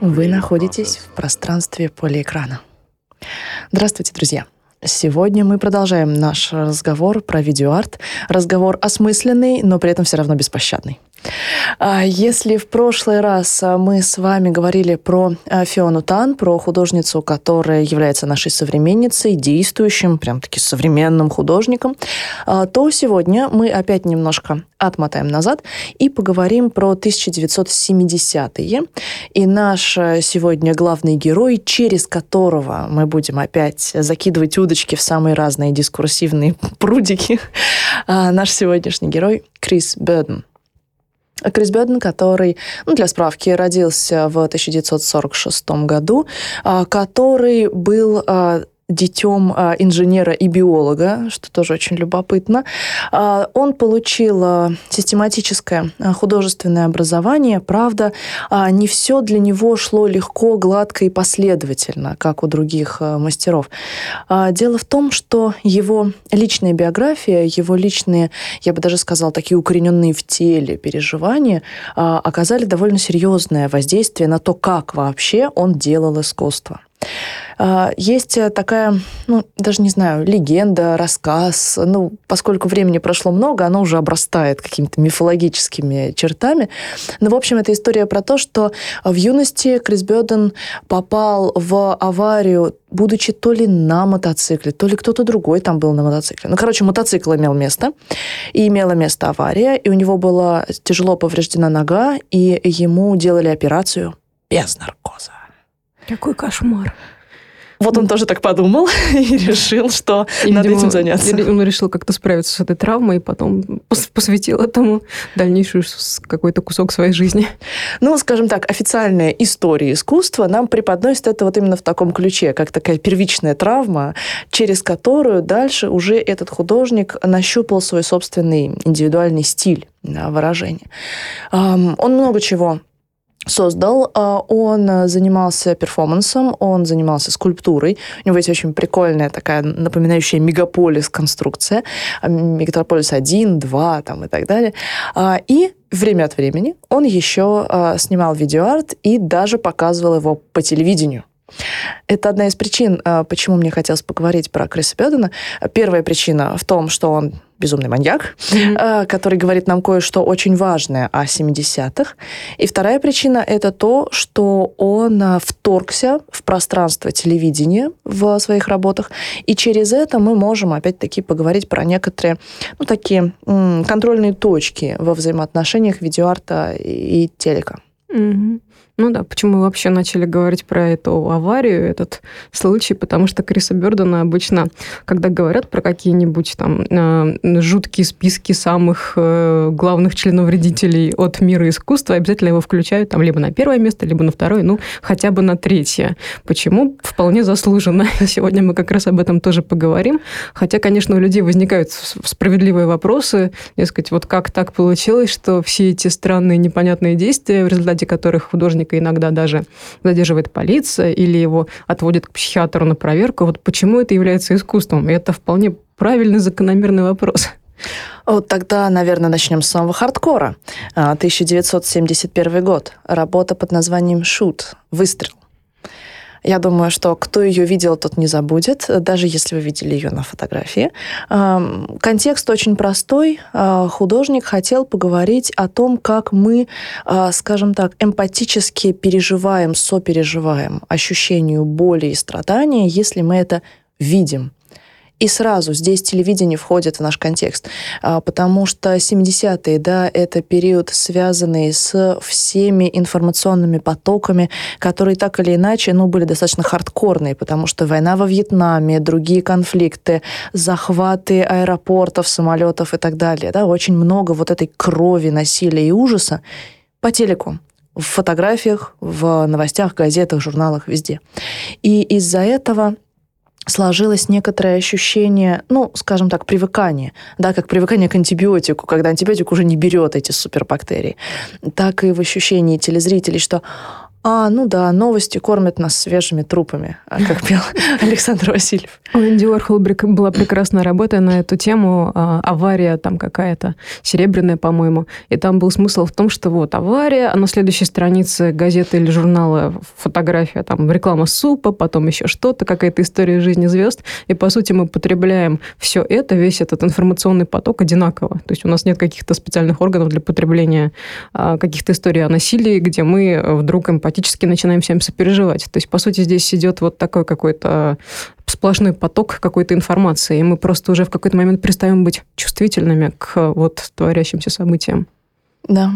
[0.00, 2.60] Вы находитесь в пространстве полиэкрана.
[3.72, 4.46] Здравствуйте, друзья!
[4.84, 7.98] Сегодня мы продолжаем наш разговор про видеоарт.
[8.28, 11.00] Разговор осмысленный, но при этом все равно беспощадный.
[11.78, 16.58] А если в прошлый раз а, мы с вами говорили про а, Фиону Тан, про
[16.58, 21.96] художницу, которая является нашей современницей, действующим, прям-таки современным художником,
[22.46, 25.62] то сегодня мы опять немножко отмотаем назад
[25.98, 28.82] и поговорим про 1970-е.
[29.34, 35.72] И наш сегодня главный герой, через которого мы будем опять закидывать удочки в самые разные
[35.72, 37.40] дискурсивные прудики,
[38.06, 40.44] наш сегодняшний герой Крис Бёрден.
[41.52, 46.26] Крис Бёден, который, ну, для справки, родился в 1946 году,
[46.64, 52.64] а, который был а, детем а, инженера и биолога, что тоже очень любопытно.
[53.12, 57.60] А, он получил а, систематическое художественное образование.
[57.60, 58.12] Правда,
[58.50, 63.70] не все для него шло легко, гладко и последовательно, как у других мастеров.
[64.50, 68.30] Дело в том, что его личная биография, его личные,
[68.62, 71.62] я бы даже сказала, такие укорененные в теле переживания
[71.94, 76.80] оказали довольно серьезное воздействие на то, как вообще он делал искусство.
[77.62, 81.78] А, есть э, такая, ну, даже не знаю, легенда, рассказ.
[81.84, 86.70] Ну, поскольку времени прошло много, оно уже обрастает какими-то мифологическими чертами.
[87.20, 88.72] Но, в общем, это история про то, что
[89.04, 90.54] в юности Крис Бёрден
[90.88, 96.02] попал в аварию, будучи то ли на мотоцикле, то ли кто-то другой там был на
[96.02, 96.48] мотоцикле.
[96.48, 97.92] Ну, короче, мотоцикл имел место,
[98.54, 104.14] и имела место авария, и у него была тяжело повреждена нога, и ему делали операцию
[104.50, 105.39] без наркоза.
[106.08, 106.94] Какой кошмар.
[107.80, 111.34] Вот он тоже так подумал и решил, что и, надо видимо, этим заняться.
[111.34, 113.80] Он решил как-то справиться с этой травмой и потом
[114.12, 115.02] посвятил этому
[115.34, 115.82] дальнейшую
[116.26, 117.48] какой-то кусок своей жизни.
[118.02, 122.70] Ну, скажем так, официальная история искусства нам преподносит это вот именно в таком ключе, как
[122.70, 124.14] такая первичная травма,
[124.50, 130.90] через которую дальше уже этот художник нащупал свой собственный индивидуальный стиль выражения.
[131.50, 132.80] Он много чего
[133.50, 134.10] создал.
[134.14, 137.98] А, он э, занимался перформансом, он занимался скульптурой.
[138.24, 141.82] У него есть очень прикольная такая напоминающая мегаполис конструкция.
[142.22, 144.72] А, Мегаполис 1, 2 там, и так далее.
[145.14, 147.66] А, и время от времени он еще
[147.98, 151.24] снимал видеоарт и даже показывал его по телевидению.
[152.06, 155.32] Это одна из причин, почему мне хотелось поговорить про Криса Бедена.
[155.72, 159.06] Первая причина в том, что он безумный маньяк, mm-hmm.
[159.06, 162.14] который говорит нам кое-что очень важное о 70-х.
[162.58, 169.10] И вторая причина— это то, что он а, вторгся в пространство телевидения в своих работах,
[169.46, 172.38] и через это мы можем опять-таки поговорить про некоторые,
[172.78, 177.80] ну, такие контрольные точки во взаимоотношениях видеоарта и телека.
[178.12, 178.60] Mm-hmm.
[179.00, 182.20] Ну да, почему мы вообще начали говорить про эту аварию, этот
[182.52, 184.66] случай, потому что Криса Бёрдена обычно,
[185.06, 191.66] когда говорят про какие-нибудь там э, жуткие списки самых э, главных членов вредителей от мира
[191.70, 195.40] искусства, обязательно его включают там либо на первое место, либо на второе, ну, хотя бы
[195.40, 196.14] на третье.
[196.44, 196.98] Почему?
[197.02, 198.06] Вполне заслуженно.
[198.26, 200.20] Сегодня мы как раз об этом тоже поговорим.
[200.52, 206.08] Хотя, конечно, у людей возникают справедливые вопросы, дескать, вот как так получилось, что все эти
[206.08, 209.64] странные непонятные действия, в результате которых художник человека иногда даже
[210.04, 213.44] задерживает полиция или его отводит к психиатру на проверку.
[213.44, 215.08] Вот почему это является искусством?
[215.08, 217.48] И это вполне правильный, закономерный вопрос.
[218.26, 220.56] Вот тогда, наверное, начнем с самого хардкора.
[220.94, 222.92] 1971 а, год.
[223.04, 225.39] Работа под названием «Шут»– «Выстрел».
[226.42, 230.22] Я думаю, что кто ее видел, тот не забудет, даже если вы видели ее на
[230.22, 230.90] фотографии.
[231.28, 233.40] Контекст очень простой.
[233.52, 236.68] А, художник хотел поговорить о том, как мы,
[237.04, 243.62] а, скажем так, эмпатически переживаем, сопереживаем ощущению боли и страдания, если мы это
[243.98, 244.52] видим.
[245.20, 247.68] И сразу здесь телевидение входит в наш контекст,
[248.02, 255.56] а, потому что 70-е, да, это период, связанный с всеми информационными потоками, которые так или
[255.56, 260.22] иначе, ну, были достаточно хардкорные, потому что война во Вьетнаме, другие конфликты,
[260.54, 266.40] захваты аэропортов, самолетов и так далее, да, очень много вот этой крови, насилия и ужаса
[267.00, 267.58] по телеку
[267.94, 271.20] в фотографиях, в новостях, газетах, журналах, везде.
[271.82, 272.94] И из-за этого
[273.70, 279.64] сложилось некоторое ощущение, ну, скажем так, привыкания, да, как привыкание к антибиотику, когда антибиотик уже
[279.64, 281.16] не берет эти супербактерии,
[281.74, 283.62] так и в ощущении телезрителей, что
[284.22, 287.60] А, ну да, новости кормят нас свежими трупами, а, как пел
[288.02, 289.00] Александр Васильев.
[289.14, 292.12] У Энди Уорхол была прекрасная работа на эту тему.
[292.14, 295.06] А, авария там какая-то, серебряная, по-моему.
[295.30, 299.10] И там был смысл в том, что вот авария, а на следующей странице газеты или
[299.10, 304.02] журнала фотография, там реклама супа, потом еще что-то, какая-то история жизни звезд.
[304.26, 308.40] И, по сути, мы потребляем все это, весь этот информационный поток одинаково.
[308.44, 310.92] То есть у нас нет каких-то специальных органов для потребления
[311.32, 315.64] а, каких-то историй о насилии, где мы вдруг эмпатируем автоматически начинаем всем сопереживать.
[315.70, 317.96] То есть, по сути, здесь идет вот такой какой-то
[318.46, 323.52] сплошной поток какой-то информации, и мы просто уже в какой-то момент перестаем быть чувствительными к
[323.54, 325.06] вот творящимся событиям.
[325.68, 325.92] Да.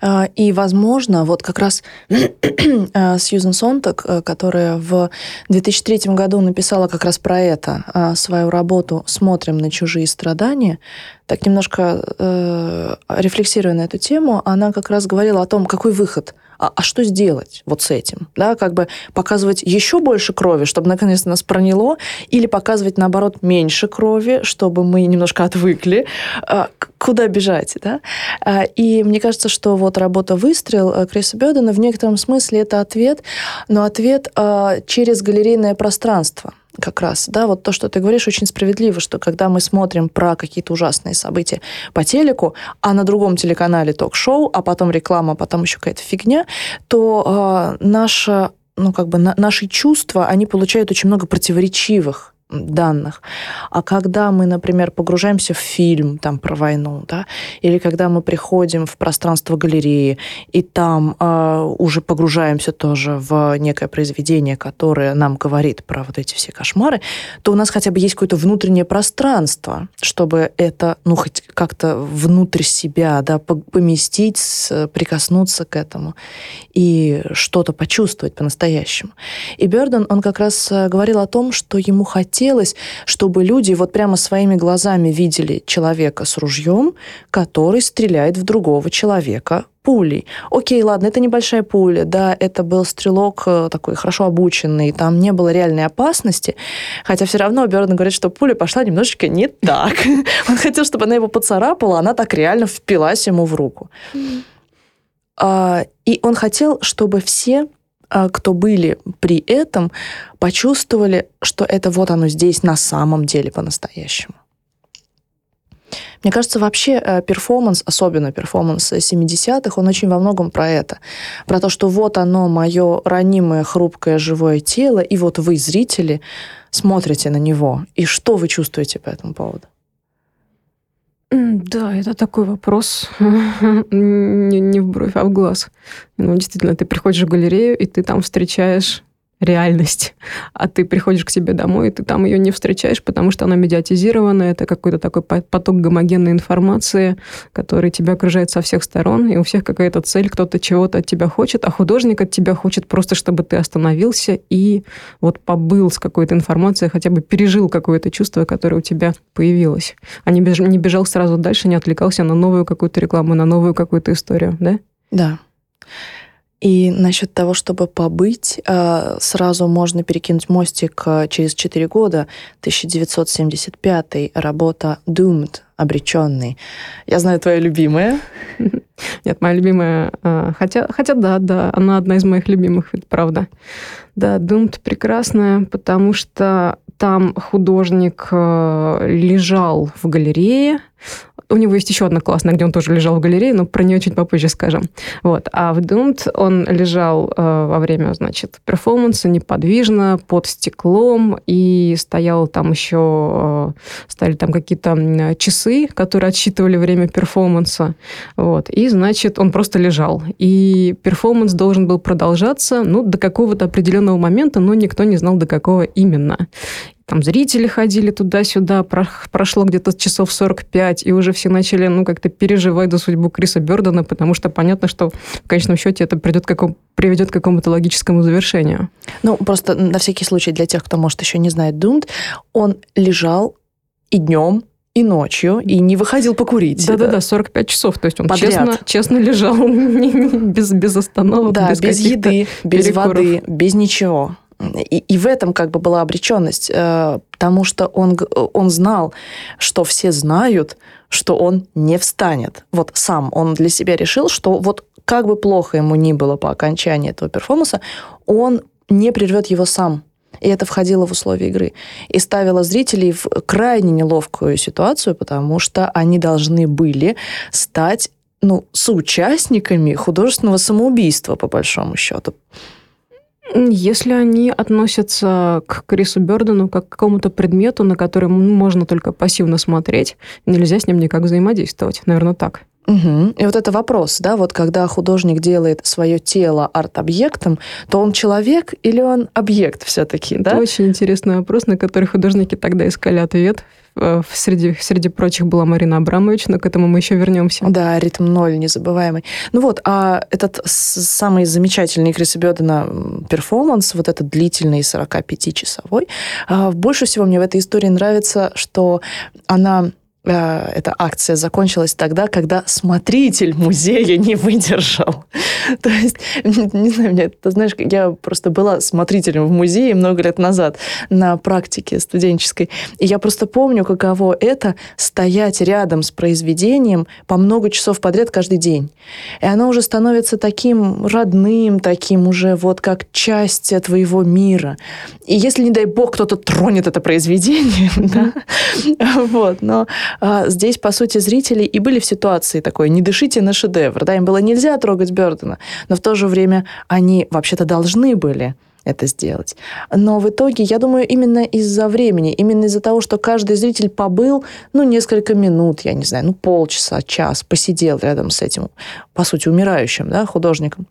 [0.00, 1.82] А, и, возможно, вот как раз
[2.94, 5.10] а, Сьюзен Сонтак, э, которая в
[5.48, 10.78] 2003 году написала как раз про это а, свою работу «Смотрим на чужие страдания»,
[11.26, 16.34] так немножко э, рефлексируя на эту тему, она как раз говорила о том, какой выход
[16.62, 18.28] а, а что сделать вот с этим?
[18.36, 21.96] Да, как бы показывать еще больше крови, чтобы наконец-то нас проняло,
[22.28, 26.06] или показывать, наоборот, меньше крови, чтобы мы немножко отвыкли,
[26.42, 26.68] а,
[26.98, 28.00] куда бежать, да?
[28.40, 33.24] А, и мне кажется, что вот работа «Выстрел» Криса Бёдена в некотором смысле это ответ,
[33.66, 38.46] но ответ а, через галерейное пространство– как раз, да, вот то, что ты говоришь, очень
[38.46, 41.60] справедливо, что когда мы смотрим про какие-то ужасные события
[41.92, 46.46] по телеку, а на другом телеканале ток-шоу, а потом реклама, а потом еще какая-то фигня,
[46.88, 53.22] то э, наша ну, как бы на, наши чувства, они получают очень много противоречивых данных.
[53.70, 57.26] А когда мы, например, погружаемся в фильм там, про войну, да,
[57.62, 60.18] или когда мы приходим в пространство галереи,
[60.52, 66.34] и там э, уже погружаемся тоже в некое произведение, которое нам говорит про вот эти
[66.34, 67.00] все кошмары,
[67.42, 72.62] то у нас хотя бы есть какое-то внутреннее пространство, чтобы это, ну, хоть как-то внутрь
[72.62, 74.38] себя, да, поместить,
[74.92, 76.14] прикоснуться к этому
[76.74, 79.12] и что-то почувствовать по-настоящему.
[79.56, 82.74] И Бёрден, он как раз э, говорил о том, что ему хотелось хотелось,
[83.04, 86.94] чтобы люди вот прямо своими глазами видели человека с ружьем,
[87.30, 90.26] который стреляет в другого человека пулей.
[90.50, 95.32] Окей, ладно, это небольшая пуля, да, это был стрелок э, такой хорошо обученный, там не
[95.32, 96.54] было реальной опасности,
[97.04, 99.94] хотя все равно Бёрден говорит, что пуля пошла немножечко не так.
[100.48, 103.88] Он хотел, чтобы она его поцарапала, она так реально впилась ему в руку.
[105.36, 107.66] А, и он хотел, чтобы все
[108.32, 109.90] кто были при этом,
[110.38, 114.34] почувствовали, что это вот оно здесь на самом деле по-настоящему.
[116.22, 120.98] Мне кажется, вообще э, перформанс, особенно перформанс 70-х, он очень во многом про это.
[121.46, 126.20] Про то, что вот оно, мое ранимое, хрупкое, живое тело, и вот вы, зрители,
[126.70, 127.84] смотрите на него.
[127.96, 129.66] И что вы чувствуете по этому поводу?
[131.32, 135.70] Да, это такой вопрос не, не в бровь, а в глаз.
[136.18, 139.02] Ну, действительно, ты приходишь в галерею, и ты там встречаешь
[139.42, 140.14] реальность,
[140.54, 143.56] а ты приходишь к себе домой, и ты там ее не встречаешь, потому что она
[143.56, 147.16] медиатизирована, это какой-то такой поток гомогенной информации,
[147.52, 151.28] который тебя окружает со всех сторон, и у всех какая-то цель, кто-то чего-то от тебя
[151.28, 154.84] хочет, а художник от тебя хочет просто, чтобы ты остановился и
[155.20, 160.30] вот побыл с какой-то информацией, хотя бы пережил какое-то чувство, которое у тебя появилось, а
[160.30, 164.12] не бежал, не бежал сразу дальше, не отвлекался на новую какую-то рекламу, на новую какую-то
[164.12, 164.78] историю, да?
[165.10, 165.38] Да.
[166.62, 172.28] И насчет того, чтобы побыть, э, сразу можно перекинуть мостик э, через 4 года,
[172.60, 176.56] 1975 работа «Doomed», «Обреченный».
[177.08, 178.20] Я знаю, твоя любимая.
[179.24, 183.48] Нет, моя любимая, э, хотя, хотя да, да, она одна из моих любимых, это правда.
[184.14, 190.78] Да, «Doomed» прекрасная, потому что там художник лежал в галерее,
[191.52, 194.00] у него есть еще одна классная, где он тоже лежал в галерее, но про нее
[194.00, 194.82] чуть попозже скажем.
[195.22, 195.48] Вот.
[195.52, 202.46] А в Doomed он лежал э, во время, значит, перформанса неподвижно, под стеклом, и стоял
[202.46, 207.94] там еще, э, стали там какие-то часы, которые отсчитывали время перформанса.
[208.36, 208.70] Вот.
[208.70, 210.22] И, значит, он просто лежал.
[210.38, 215.46] И перформанс должен был продолжаться, ну, до какого-то определенного момента, но никто не знал, до
[215.46, 216.48] какого именно
[217.06, 222.90] там зрители ходили туда-сюда, прошло где-то часов 45, и уже все начали, ну, как-то переживать
[222.90, 226.76] за судьбу Криса Бёрдена, потому что понятно, что в конечном счете это придет к какому,
[226.94, 228.88] приведет к какому-то логическому завершению.
[229.22, 232.08] Ну, просто на всякий случай для тех, кто, может, еще не знает Думд,
[232.52, 233.56] он лежал
[234.10, 236.86] и днем, и ночью, и не выходил покурить.
[236.86, 237.98] Да-да-да, 45 часов.
[237.98, 243.42] То есть он честно, честно лежал без, без остановок, да, без, без еды, без воды,
[243.46, 244.36] без ничего.
[244.90, 248.16] И, и в этом как бы была обреченность, э, потому что он,
[248.52, 249.12] он знал,
[249.58, 250.76] что все знают,
[251.08, 252.64] что он не встанет.
[252.72, 256.50] Вот сам он для себя решил, что вот как бы плохо ему ни было по
[256.50, 257.80] окончании этого перформанса,
[258.26, 260.04] он не прервет его сам.
[260.40, 261.72] И это входило в условия игры.
[262.08, 267.16] И ставило зрителей в крайне неловкую ситуацию, потому что они должны были
[267.50, 272.34] стать ну, соучастниками художественного самоубийства, по большому счету.
[273.54, 279.58] Если они относятся к Крису Бёрдену как к какому-то предмету, на который можно только пассивно
[279.58, 280.16] смотреть,
[280.46, 282.02] нельзя с ним никак взаимодействовать.
[282.06, 282.62] Наверное, так.
[282.86, 283.34] Угу.
[283.38, 287.58] И вот это вопрос, да, вот когда художник делает свое тело арт-объектом,
[287.88, 290.52] то он человек или он объект все-таки, да?
[290.52, 293.64] Это очень интересный вопрос, на который художники тогда искали ответ.
[293.94, 297.66] Э, среди, среди прочих была Марина Абрамович, но к этому мы еще вернемся.
[297.68, 299.24] Да, ритм ноль незабываемый.
[299.52, 302.88] Ну вот, а этот самый замечательный Криса Бёдена
[303.28, 306.08] перформанс, вот этот длительный 45-часовой,
[306.48, 309.02] а, больше всего мне в этой истории нравится, что
[309.46, 309.92] она
[310.24, 315.24] эта акция закончилась тогда, когда смотритель музея не выдержал.
[315.82, 320.38] То есть, не знаю, мне, ты знаешь, я просто была смотрителем в музее много лет
[320.38, 320.76] назад
[321.10, 327.70] на практике студенческой, и я просто помню, каково это стоять рядом с произведением по много
[327.70, 328.90] часов подряд каждый день.
[329.40, 334.76] И оно уже становится таким родным, таким уже вот как часть твоего мира.
[335.26, 338.32] И если, не дай бог, кто-то тронет это произведение, да,
[339.26, 339.86] вот, но
[340.46, 344.24] здесь, по сути, зрители и были в ситуации такой, не дышите на шедевр, да, им
[344.24, 348.54] было нельзя трогать Бёрдена, но в то же время они вообще-то должны были
[348.84, 349.56] это сделать.
[349.94, 354.44] Но в итоге, я думаю, именно из-за времени, именно из-за того, что каждый зритель побыл,
[354.72, 358.70] ну, несколько минут, я не знаю, ну, полчаса, час, посидел рядом с этим,
[359.14, 360.86] по сути, умирающим, да, художником,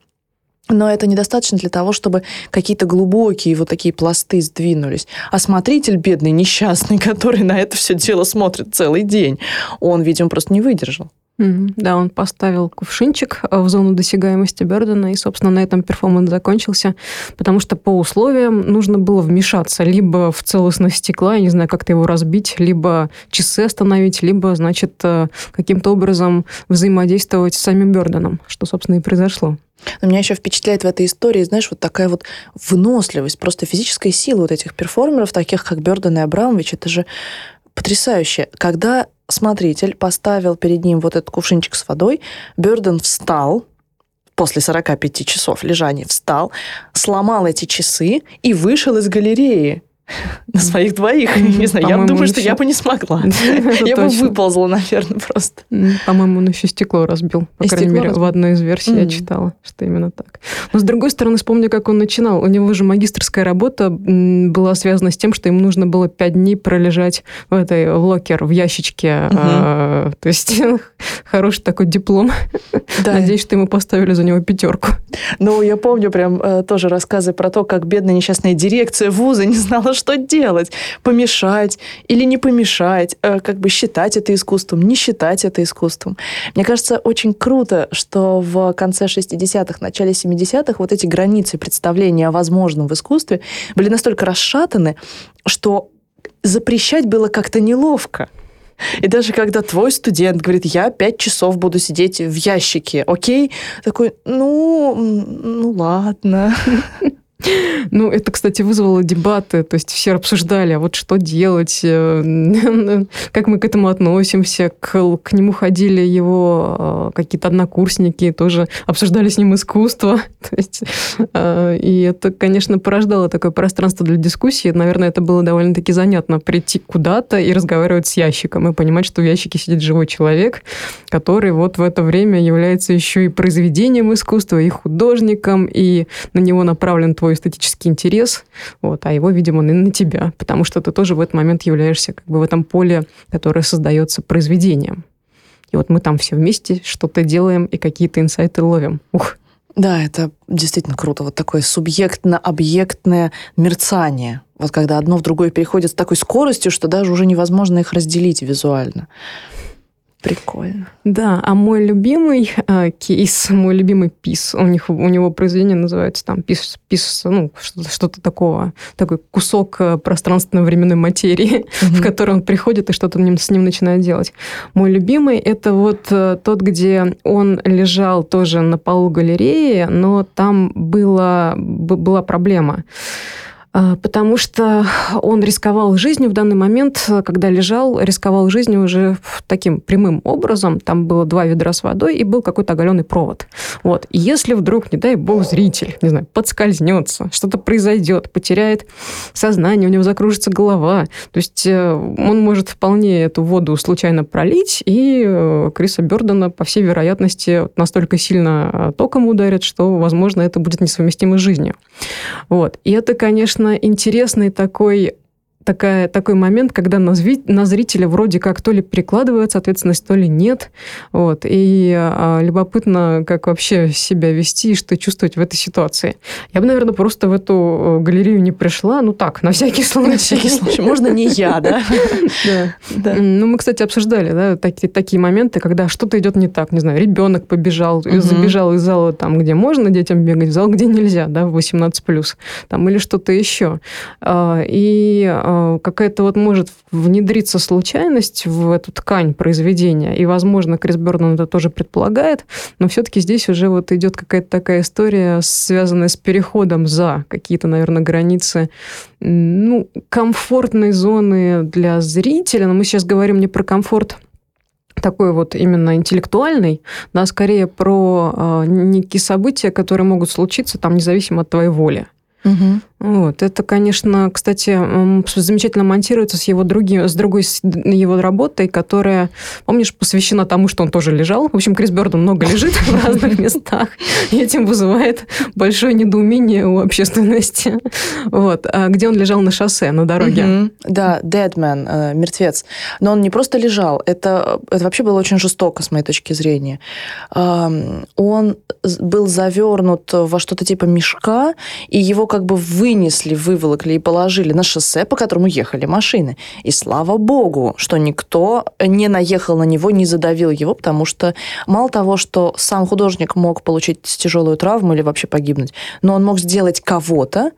[0.73, 5.07] но это недостаточно для того, чтобы какие-то глубокие вот такие пласты сдвинулись.
[5.31, 9.39] А смотритель, бедный, несчастный, который на это все дело смотрит целый день,
[9.79, 11.11] он, видимо, просто не выдержал.
[11.37, 16.95] Да, он поставил кувшинчик в зону досягаемости Бердена, и, собственно, на этом перформанс закончился,
[17.35, 21.93] потому что по условиям нужно было вмешаться либо в целостность стекла, я не знаю, как-то
[21.93, 28.67] его разбить, либо часы остановить, либо, значит, э, каким-то образом взаимодействовать с самим Берденом, что,
[28.67, 29.57] собственно, и произошло.
[30.01, 32.23] Но меня еще впечатляет в этой истории, знаешь, вот такая вот
[32.69, 37.05] выносливость, просто физическая сила вот этих перформеров, таких как Бёрден и Абрамович, это же
[37.73, 38.49] потрясающе.
[38.57, 42.21] Когда смотритель поставил перед ним вот этот кувшинчик с водой,
[42.57, 43.65] Бёрден встал,
[44.35, 46.51] после 45 часов лежания встал,
[46.93, 49.83] сломал эти часы и вышел из галереи
[50.51, 51.35] на своих двоих.
[51.37, 53.23] Не знаю, я думаю, что я бы не смогла.
[53.85, 55.63] Я бы выползла, наверное, просто.
[56.05, 57.47] По-моему, он еще стекло разбил.
[57.57, 60.39] По крайней мере, в одной из версий я читала, что именно так.
[60.73, 62.41] Но, с другой стороны, вспомню, как он начинал.
[62.41, 66.55] У него же магистрская работа была связана с тем, что ему нужно было пять дней
[66.55, 69.29] пролежать в этой в локер, в ящичке.
[69.31, 70.61] А, то есть
[71.25, 72.31] хороший такой диплом.
[73.05, 74.89] Надеюсь, что ему поставили за него пятерку.
[75.39, 79.55] Ну, я помню прям э, тоже рассказы про то, как бедная несчастная дирекция вуза не
[79.55, 80.71] знала, что делать?
[81.03, 81.77] Помешать
[82.07, 83.15] или не помешать?
[83.21, 86.17] Э, как бы считать это искусством, не считать это искусством.
[86.55, 92.31] Мне кажется, очень круто, что в конце 60-х, начале 70-х вот эти границы представления о
[92.31, 93.41] возможном в искусстве
[93.75, 94.95] были настолько расшатаны,
[95.45, 95.89] что
[96.43, 98.29] запрещать было как-то неловко.
[99.01, 103.51] И даже когда твой студент говорит, я пять часов буду сидеть в ящике, окей?
[103.83, 106.55] Такой, ну, ну ладно.
[107.91, 113.47] Ну, это, кстати, вызвало дебаты, то есть все обсуждали, а вот что делать, э, как
[113.47, 119.37] мы к этому относимся, к, к нему ходили его э, какие-то однокурсники, тоже обсуждали с
[119.37, 120.83] ним искусство, то есть,
[121.33, 126.79] э, и это, конечно, порождало такое пространство для дискуссии, наверное, это было довольно-таки занятно, прийти
[126.79, 130.63] куда-то и разговаривать с ящиком, и понимать, что в ящике сидит живой человек,
[131.09, 136.63] который вот в это время является еще и произведением искусства, и художником, и на него
[136.63, 138.43] направлен твой твой эстетический интерес,
[138.81, 142.13] вот, а его, видимо, на, на тебя, потому что ты тоже в этот момент являешься
[142.13, 145.05] как бы в этом поле, которое создается произведением.
[145.71, 148.99] И вот мы там все вместе что-то делаем и какие-то инсайты ловим.
[149.13, 149.37] Ух.
[149.77, 151.23] Да, это действительно круто.
[151.23, 154.41] Вот такое субъектно-объектное мерцание.
[154.57, 158.41] Вот когда одно в другое переходит с такой скоростью, что даже уже невозможно их разделить
[158.41, 159.07] визуально.
[160.21, 160.87] Прикольно.
[161.03, 166.23] Да, а мой любимый э, кейс, мой любимый пис, у, них, у него произведение называется
[166.23, 171.85] там пис, пис ну, что-то, что-то такого, такой кусок э, пространственно-временной материи, mm-hmm.
[171.95, 174.31] в который он приходит и что-то с ним начинает делать.
[174.75, 180.71] Мой любимый это вот э, тот, где он лежал тоже на полу галереи, но там
[180.75, 182.83] было, была проблема.
[183.73, 184.85] А, потому что
[185.21, 190.79] он рисковал жизнью в данный момент, когда лежал, рисковал жизнью уже таким прямым образом.
[190.79, 193.47] Там было два ведра с водой и был какой-то оголенный провод.
[193.83, 194.07] Вот.
[194.09, 198.87] И если вдруг, не дай бог, зритель, не знаю, подскользнется, что-то произойдет, потеряет
[199.33, 204.83] сознание, у него закружится голова, то есть э, он может вполне эту воду случайно пролить,
[204.85, 210.59] и э, Криса Бёрдена, по всей вероятности, настолько сильно э, током ударит, что, возможно, это
[210.59, 211.75] будет несовместимо с жизнью.
[212.49, 212.79] Вот.
[212.83, 215.15] И это, конечно, интересный такой
[215.63, 220.15] такая, такой момент, когда на, зви, на зрителя вроде как то ли перекладывается ответственность, то
[220.15, 220.71] ли нет.
[221.11, 221.45] Вот.
[221.45, 226.17] И а, любопытно, как вообще себя вести и что чувствовать в этой ситуации.
[226.53, 229.01] Я бы, наверное, просто в эту э, галерею не пришла.
[229.01, 230.09] Ну так, на всякий случай.
[230.11, 230.81] На всякий случай.
[230.81, 231.81] Можно не я, да?
[232.91, 233.15] Да.
[233.15, 236.71] Ну, мы, кстати, обсуждали да, такие моменты, когда что-то идет не так.
[236.71, 240.85] Не знаю, ребенок побежал, забежал из зала там, где можно детям бегать, в зал, где
[240.85, 242.35] нельзя, да, в 18+.
[242.67, 243.79] Там, или что-то еще.
[244.21, 245.50] А, и а, Э,
[245.83, 251.69] какая-то вот может внедриться случайность в эту ткань произведения, и, возможно, Крис Бернан это тоже
[251.69, 252.45] предполагает,
[252.79, 258.01] но все-таки здесь уже вот идет какая-то такая история, связанная с переходом за какие-то, наверное,
[258.01, 258.69] границы
[259.19, 264.17] ну, комфортной зоны для зрителя, но мы сейчас говорим не про комфорт
[265.01, 266.81] такой вот именно интеллектуальный,
[267.13, 272.07] да, скорее про э, некие события, которые могут случиться там независимо от твоей воли.
[272.43, 272.81] Угу.
[273.01, 273.41] Вот.
[273.41, 274.79] Это, конечно, кстати,
[275.35, 279.31] замечательно монтируется с его другим, с другой с его работой, которая,
[279.65, 281.49] помнишь, посвящена тому, что он тоже лежал.
[281.49, 283.89] В общем, Крис Бёрден много лежит в разных местах,
[284.29, 287.79] и этим вызывает большое недоумение у общественности.
[288.25, 288.67] Вот.
[288.71, 290.69] А где он лежал на шоссе, на дороге.
[290.83, 292.65] Да, Dead Man, э, мертвец.
[292.99, 296.79] Но он не просто лежал, это, это вообще было очень жестоко, с моей точки зрения.
[297.33, 298.57] Он
[298.99, 301.55] был завернут во что-то типа мешка,
[301.87, 306.35] и его как бы вы вынесли, выволокли и положили на шоссе, по которому ехали машины.
[306.63, 311.33] И слава богу, что никто не наехал на него, не задавил его, потому что
[311.67, 316.39] мало того, что сам художник мог получить тяжелую травму или вообще погибнуть, но он мог
[316.39, 317.51] сделать кого-то,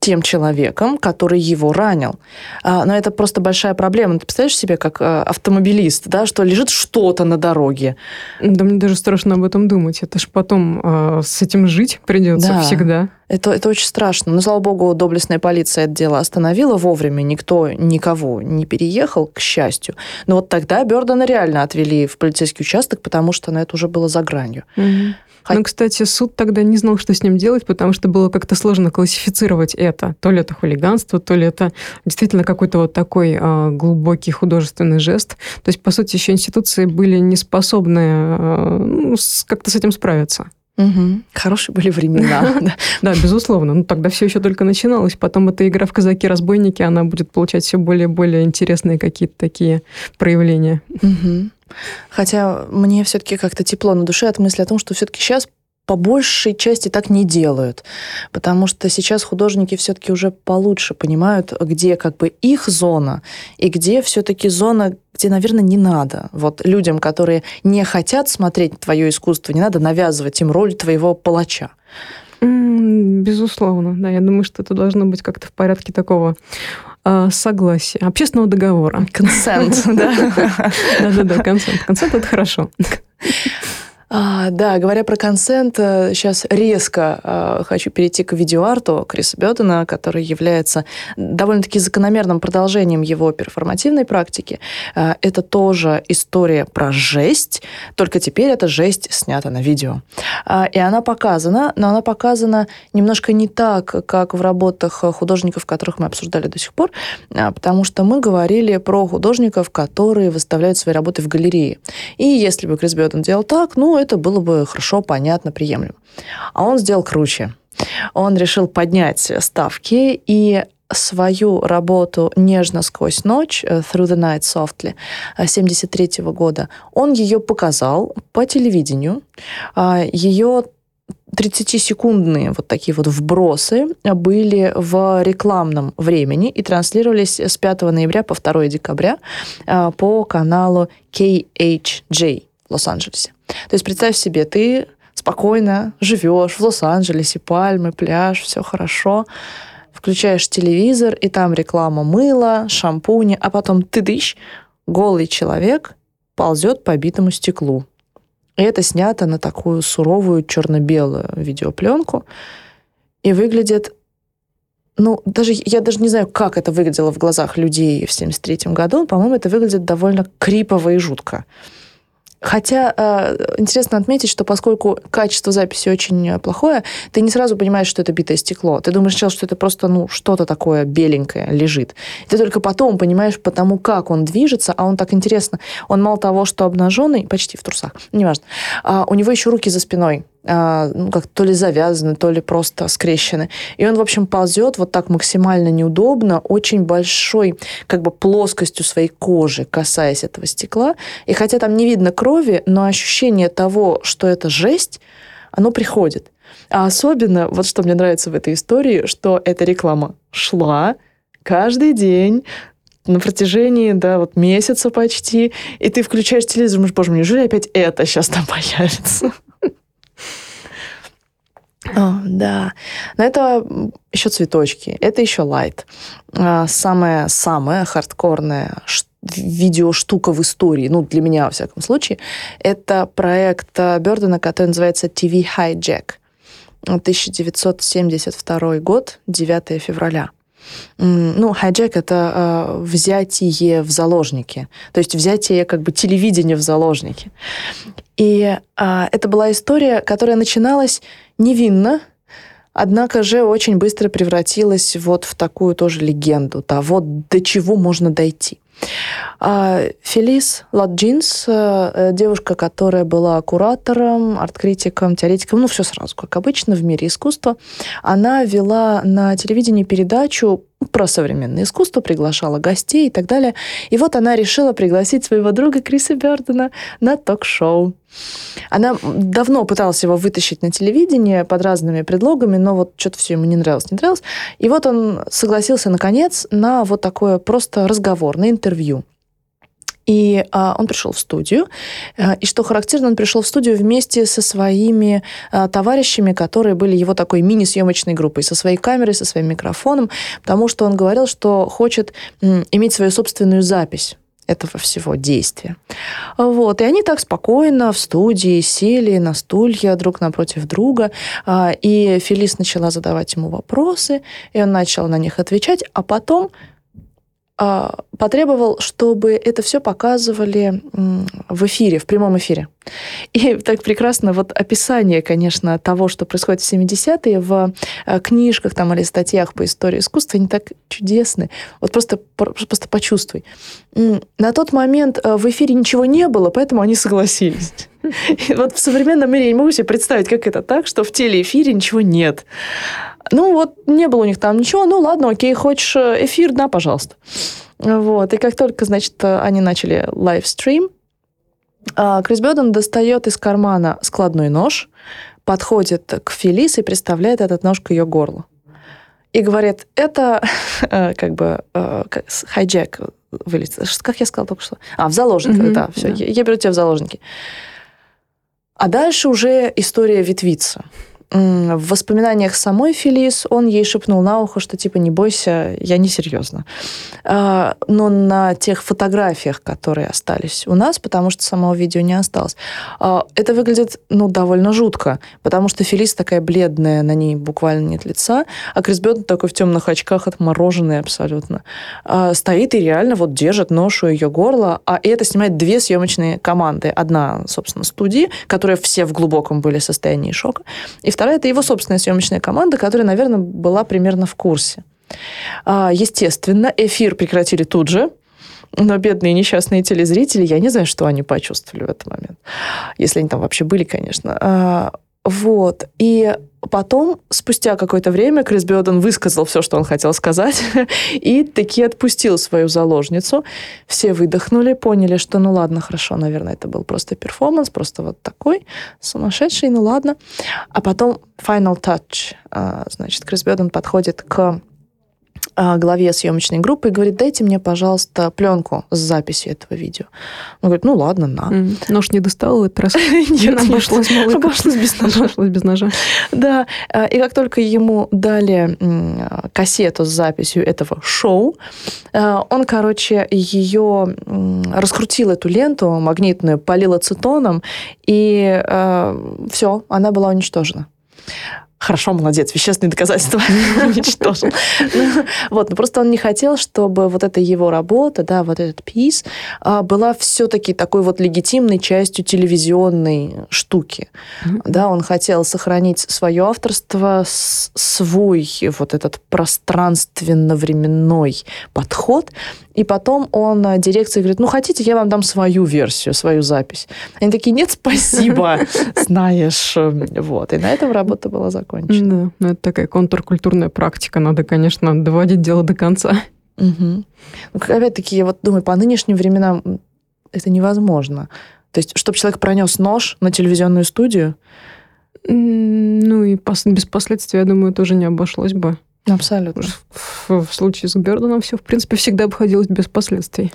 [0.00, 2.16] тем человеком, который его ранил.
[2.62, 4.14] А, но это просто большая проблема.
[4.14, 7.96] Ты представляешь себе, как э, автомобилист, да, что лежит что-то на дороге.
[8.40, 10.02] Да мне даже страшно об этом думать.
[10.02, 12.60] Это ж потом э, с этим жить придется да.
[12.62, 13.08] всегда.
[13.28, 14.32] Это, это очень страшно.
[14.32, 17.22] Но, слава богу, доблестная полиция это дело остановила вовремя.
[17.22, 19.94] Никто никого не переехал, к счастью.
[20.26, 24.08] Но вот тогда Бёрдена реально отвели в полицейский участок, потому что на это уже было
[24.08, 24.64] за гранью.
[24.76, 25.14] Угу.
[25.48, 28.90] Ну, кстати, суд тогда не знал, что с ним делать, потому что было как-то сложно
[28.90, 30.14] классифицировать это.
[30.20, 31.72] То ли это хулиганство, то ли это
[32.04, 35.36] действительно какой-то вот такой э, глубокий художественный жест.
[35.62, 40.50] То есть, по сути, еще институции были не способны э, ну, как-то с этим справиться.
[40.80, 41.22] Угу.
[41.34, 42.54] Хорошие были времена.
[43.02, 43.74] Да, безусловно.
[43.74, 45.16] Ну, тогда все еще только начиналось.
[45.16, 49.82] Потом эта игра в казаки-разбойники, она будет получать все более и более интересные какие-то такие
[50.18, 50.82] проявления.
[52.08, 55.48] Хотя мне все-таки как-то тепло на душе от мысли о том, что все-таки сейчас
[55.90, 57.82] по большей части так не делают,
[58.30, 63.22] потому что сейчас художники все-таки уже получше понимают, где как бы их зона
[63.58, 66.28] и где все-таки зона, где, наверное, не надо.
[66.30, 71.72] Вот людям, которые не хотят смотреть твое искусство, не надо навязывать им роль твоего палача.
[72.40, 74.10] Безусловно, да.
[74.10, 76.36] Я думаю, что это должно быть как-то в порядке такого
[77.30, 79.06] согласия, общественного договора.
[79.12, 80.14] Консент, да?
[81.00, 81.82] Да-да-да, консент.
[81.84, 82.70] Консент– это хорошо.
[84.12, 89.86] А, да, говоря про консент, сейчас э, резко а, хочу перейти к видеоарту Криса Бёдена,
[89.86, 90.84] который является
[91.16, 94.58] довольно-таки закономерным продолжением его перформативной практики.
[94.96, 97.62] А, это тоже история про жесть,
[97.94, 100.02] только теперь эта жесть снята на видео.
[100.44, 106.00] А, и она показана, но она показана немножко не так, как в работах художников, которых
[106.00, 106.90] мы обсуждали до сих пор,
[107.32, 111.78] а, потому что мы говорили про художников, которые выставляют свои работы в галерее.
[112.18, 115.94] И если бы Крис Бёден делал так, ну, это было бы хорошо, понятно, приемлемо.
[116.54, 117.54] А он сделал круче.
[118.14, 124.94] Он решил поднять ставки и свою работу «Нежно сквозь ночь» э, «Through the Night Softly»
[125.38, 129.22] 73 э, года, он ее показал по телевидению.
[129.74, 130.64] А, ее
[131.36, 138.34] 30-секундные вот такие вот вбросы были в рекламном времени и транслировались с 5 ноября по
[138.34, 139.18] 2 декабря
[139.66, 143.32] э, по каналу KHJ в Лос-Анджелесе.
[143.68, 149.26] То есть представь себе, ты спокойно живешь в Лос-Анджелесе, пальмы, пляж, все хорошо.
[149.92, 154.36] Включаешь телевизор, и там реклама мыла, шампуня, а потом ты дыщ,
[154.86, 155.96] голый человек
[156.36, 157.84] ползет по битому стеклу.
[158.56, 162.24] И это снято на такую суровую черно-белую видеопленку
[163.22, 163.94] и выглядит
[164.96, 169.06] ну, даже я даже не знаю, как это выглядело в глазах людей в 73 году.
[169.06, 171.46] По-моему, это выглядит довольно крипово и жутко.
[172.40, 178.00] Хотя э, интересно отметить, что поскольку качество записи очень плохое, ты не сразу понимаешь, что
[178.00, 178.80] это битое стекло.
[178.80, 181.94] Ты думаешь сначала, что это просто ну, что-то такое беленькое лежит.
[182.28, 185.60] Ты только потом понимаешь по тому, как он движется, а он так интересно.
[185.88, 188.44] Он мало того, что обнаженный, почти в трусах, неважно,
[188.82, 190.24] а у него еще руки за спиной.
[190.44, 193.50] А, ну, как то ли завязаны, то ли просто скрещены.
[193.76, 199.08] И он, в общем, ползет вот так максимально неудобно, очень большой, как бы плоскостью своей
[199.08, 200.94] кожи, касаясь этого стекла.
[201.26, 205.00] И хотя там не видно крови, но ощущение того, что это жесть,
[205.50, 206.30] оно приходит.
[206.70, 210.96] А особенно, вот что мне нравится в этой истории, что эта реклама шла
[211.42, 212.44] каждый день,
[213.06, 218.06] на протяжении, да, вот месяца почти, и ты включаешь телевизор, думаешь, боже, неужели опять это
[218.06, 219.32] сейчас там появится?
[221.86, 222.72] О, да.
[223.16, 223.64] Но это
[224.12, 225.86] еще цветочки, это еще лайт.
[226.32, 228.82] Самая-самая хардкорная
[229.22, 232.18] видеоштука в истории, ну, для меня, во всяком случае,
[232.58, 236.14] это проект Бёрдена, который называется TV Hijack.
[236.86, 240.30] 1972 год, 9 февраля.
[240.98, 247.30] Ну, хайджек— это э, взятие в заложники, то есть взятие как бы телевидения в заложники.
[248.16, 251.02] И э, это была история, которая начиналась
[251.38, 252.00] невинно,
[252.72, 258.59] однако же очень быстро превратилась вот в такую тоже легенду того, до чего можно дойти.
[259.38, 261.52] А, Фелис Ладжинс, э,
[261.94, 267.56] э, девушка, которая была куратором, арт-критиком, теоретиком, ну, все сразу, как обычно, в мире искусства,
[268.02, 273.54] она вела на телевидении передачу про современное искусство, приглашала гостей и так далее.
[273.90, 277.92] И вот она решила пригласить своего друга Криса Бёрдена на ток-шоу.
[278.70, 283.44] Она давно пыталась его вытащить на телевидение под разными предлогами, но вот что-то все ему
[283.44, 284.22] не нравилось, не нравилось.
[284.58, 289.04] И вот он согласился, наконец, на вот такое просто разговорное интервью.
[290.06, 291.68] И а, он пришел в студию.
[292.16, 296.96] А, и что характерно, он пришел в студию вместе со своими а, товарищами, которые были
[296.96, 300.10] его такой мини-съемочной группой, со своей камерой, со своим микрофоном,
[300.42, 304.16] потому что он говорил, что хочет м, иметь свою собственную запись
[304.50, 305.76] этого всего действия.
[306.36, 306.80] Вот.
[306.80, 311.12] И они так спокойно в студии сели на стулья друг напротив друга,
[311.46, 316.50] а, и Фелис начала задавать ему вопросы, и он начал на них отвечать, а потом
[318.18, 320.82] потребовал, чтобы это все показывали
[321.48, 322.68] в эфире, в прямом эфире.
[323.34, 327.74] И так прекрасно вот описание, конечно, того, что происходит в 70-е в
[328.06, 331.50] э, книжках там, или статьях по истории искусства, они так чудесны.
[331.80, 333.44] Вот просто, просто почувствуй.
[333.94, 337.72] На тот момент э, в эфире ничего не было, поэтому они согласились.
[338.48, 341.12] И вот в современном мире я не могу себе представить, как это так, что в
[341.12, 342.46] телеэфире ничего нет.
[343.32, 346.68] Ну вот, не было у них там ничего, ну ладно, окей, хочешь э, эфир, да,
[346.68, 347.16] пожалуйста.
[347.78, 350.90] Вот, и как только, значит, они начали лайвстрим,
[351.96, 354.88] а, Крис Бёден достает из кармана складной нож,
[355.44, 358.44] подходит к Фелис и представляет этот нож к ее горлу.
[359.32, 360.42] И говорит, это
[360.82, 362.04] э, как бы э,
[362.46, 363.00] хайджек.
[364.02, 364.78] Как я сказала только что?
[364.96, 366.14] А, в заложники, mm-hmm, да, все, да.
[366.14, 367.20] Я, я беру тебя в заложники.
[368.74, 370.84] А дальше уже история ветвится.
[371.32, 376.08] В воспоминаниях самой Фелис он ей шепнул на ухо, что типа не бойся, я не
[376.08, 376.64] серьезно.
[377.22, 382.56] А, но на тех фотографиях, которые остались у нас, потому что самого видео не осталось,
[382.98, 388.04] а, это выглядит ну, довольно жутко, потому что Фелис такая бледная, на ней буквально нет
[388.04, 391.62] лица, а Крис Бёрден такой в темных очках, отмороженный абсолютно.
[392.04, 396.40] А, стоит и реально вот держит нож у ее горла, а это снимает две съемочные
[396.40, 396.88] команды.
[396.88, 400.64] Одна, собственно, студии, которые все в глубоком были состоянии шока,
[401.02, 404.84] и Вторая– это его собственная съемочная команда, которая, наверное, была примерно в курсе.
[405.66, 408.08] А, естественно, эфир прекратили тут же,
[408.78, 412.38] но бедные несчастные телезрители, я не знаю, что они почувствовали в этот момент.
[412.96, 414.92] Если они там вообще были, конечно.
[415.24, 415.88] Вот.
[415.98, 416.34] И
[416.70, 420.62] потом, спустя какое-то время, Крис Бёден высказал все, что он хотел сказать,
[421.12, 423.44] и таки отпустил свою заложницу.
[423.86, 428.66] Все выдохнули, поняли, что ну ладно, хорошо, наверное, это был просто перформанс, просто вот такой
[429.00, 430.16] сумасшедший, ну ладно.
[430.70, 432.34] А потом final touch.
[432.50, 434.60] А, значит, Крис Бёден подходит к
[435.78, 440.06] главе съемочной группы и говорит, дайте мне, пожалуйста, пленку с записью этого видео.
[440.62, 441.50] Он говорит, ну ладно, на.
[441.50, 441.76] Mm.
[441.88, 442.94] Нож не достал в этот раз?
[443.30, 445.20] Нет, обошлось Обошлось без ножа.
[445.20, 445.90] Обошлось без ножа.
[446.32, 448.78] Да, а, и как только ему дали
[449.52, 451.56] кассету с записью этого шоу,
[452.12, 454.16] а, он, короче, ее
[454.72, 457.62] раскрутил, эту ленту магнитную, полил ацетоном,
[458.06, 458.62] и
[459.50, 460.86] все, она была уничтожена.
[461.80, 463.40] Хорошо, молодец, вещественные доказательства
[463.86, 464.50] уничтожил.
[465.48, 469.24] Вот, но просто он не хотел, чтобы вот эта его работа, да, вот этот пис,
[469.62, 474.10] а, была все-таки такой вот легитимной частью телевизионной штуки.
[474.66, 478.46] Да, он хотел сохранить свое авторство, свой
[478.78, 482.30] вот этот пространственно-временной подход,
[482.74, 486.88] и потом он э, дирекции говорит, ну, хотите, я вам дам свою версию, свою запись.
[487.20, 488.60] Они такие, нет, спасибо,
[488.96, 489.76] знаешь.
[489.76, 490.52] Эм, вот.
[490.52, 491.69] И на этом работа была закончена.
[491.72, 494.20] Да, ну, это такая контркультурная практика.
[494.20, 496.22] Надо, конечно, доводить дело до конца.
[496.56, 497.04] Угу.
[497.54, 499.80] Опять-таки, я вот думаю, по нынешним временам
[500.32, 501.28] это невозможно.
[501.72, 504.34] То есть, чтобы человек пронес нож на телевизионную студию,
[505.26, 508.78] ну и без последствий, я думаю, тоже не обошлось бы.
[509.08, 509.62] Абсолютно.
[509.90, 513.52] В, в случае с Бердоном все, в принципе, всегда обходилось без последствий.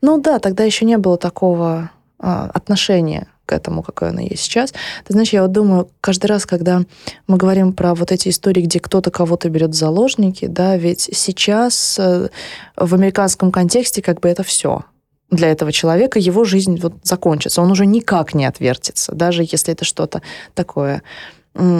[0.00, 4.72] Ну да, тогда еще не было такого а, отношения к этому, какое оно есть сейчас.
[5.04, 6.82] Ты знаешь, я вот думаю, каждый раз, когда
[7.26, 11.98] мы говорим про вот эти истории, где кто-то кого-то берет в заложники, да, ведь сейчас
[11.98, 12.28] э,
[12.76, 14.84] в американском контексте как бы это все
[15.30, 17.62] для этого человека, его жизнь вот закончится.
[17.62, 20.22] Он уже никак не отвертится, даже если это что-то
[20.54, 21.02] такое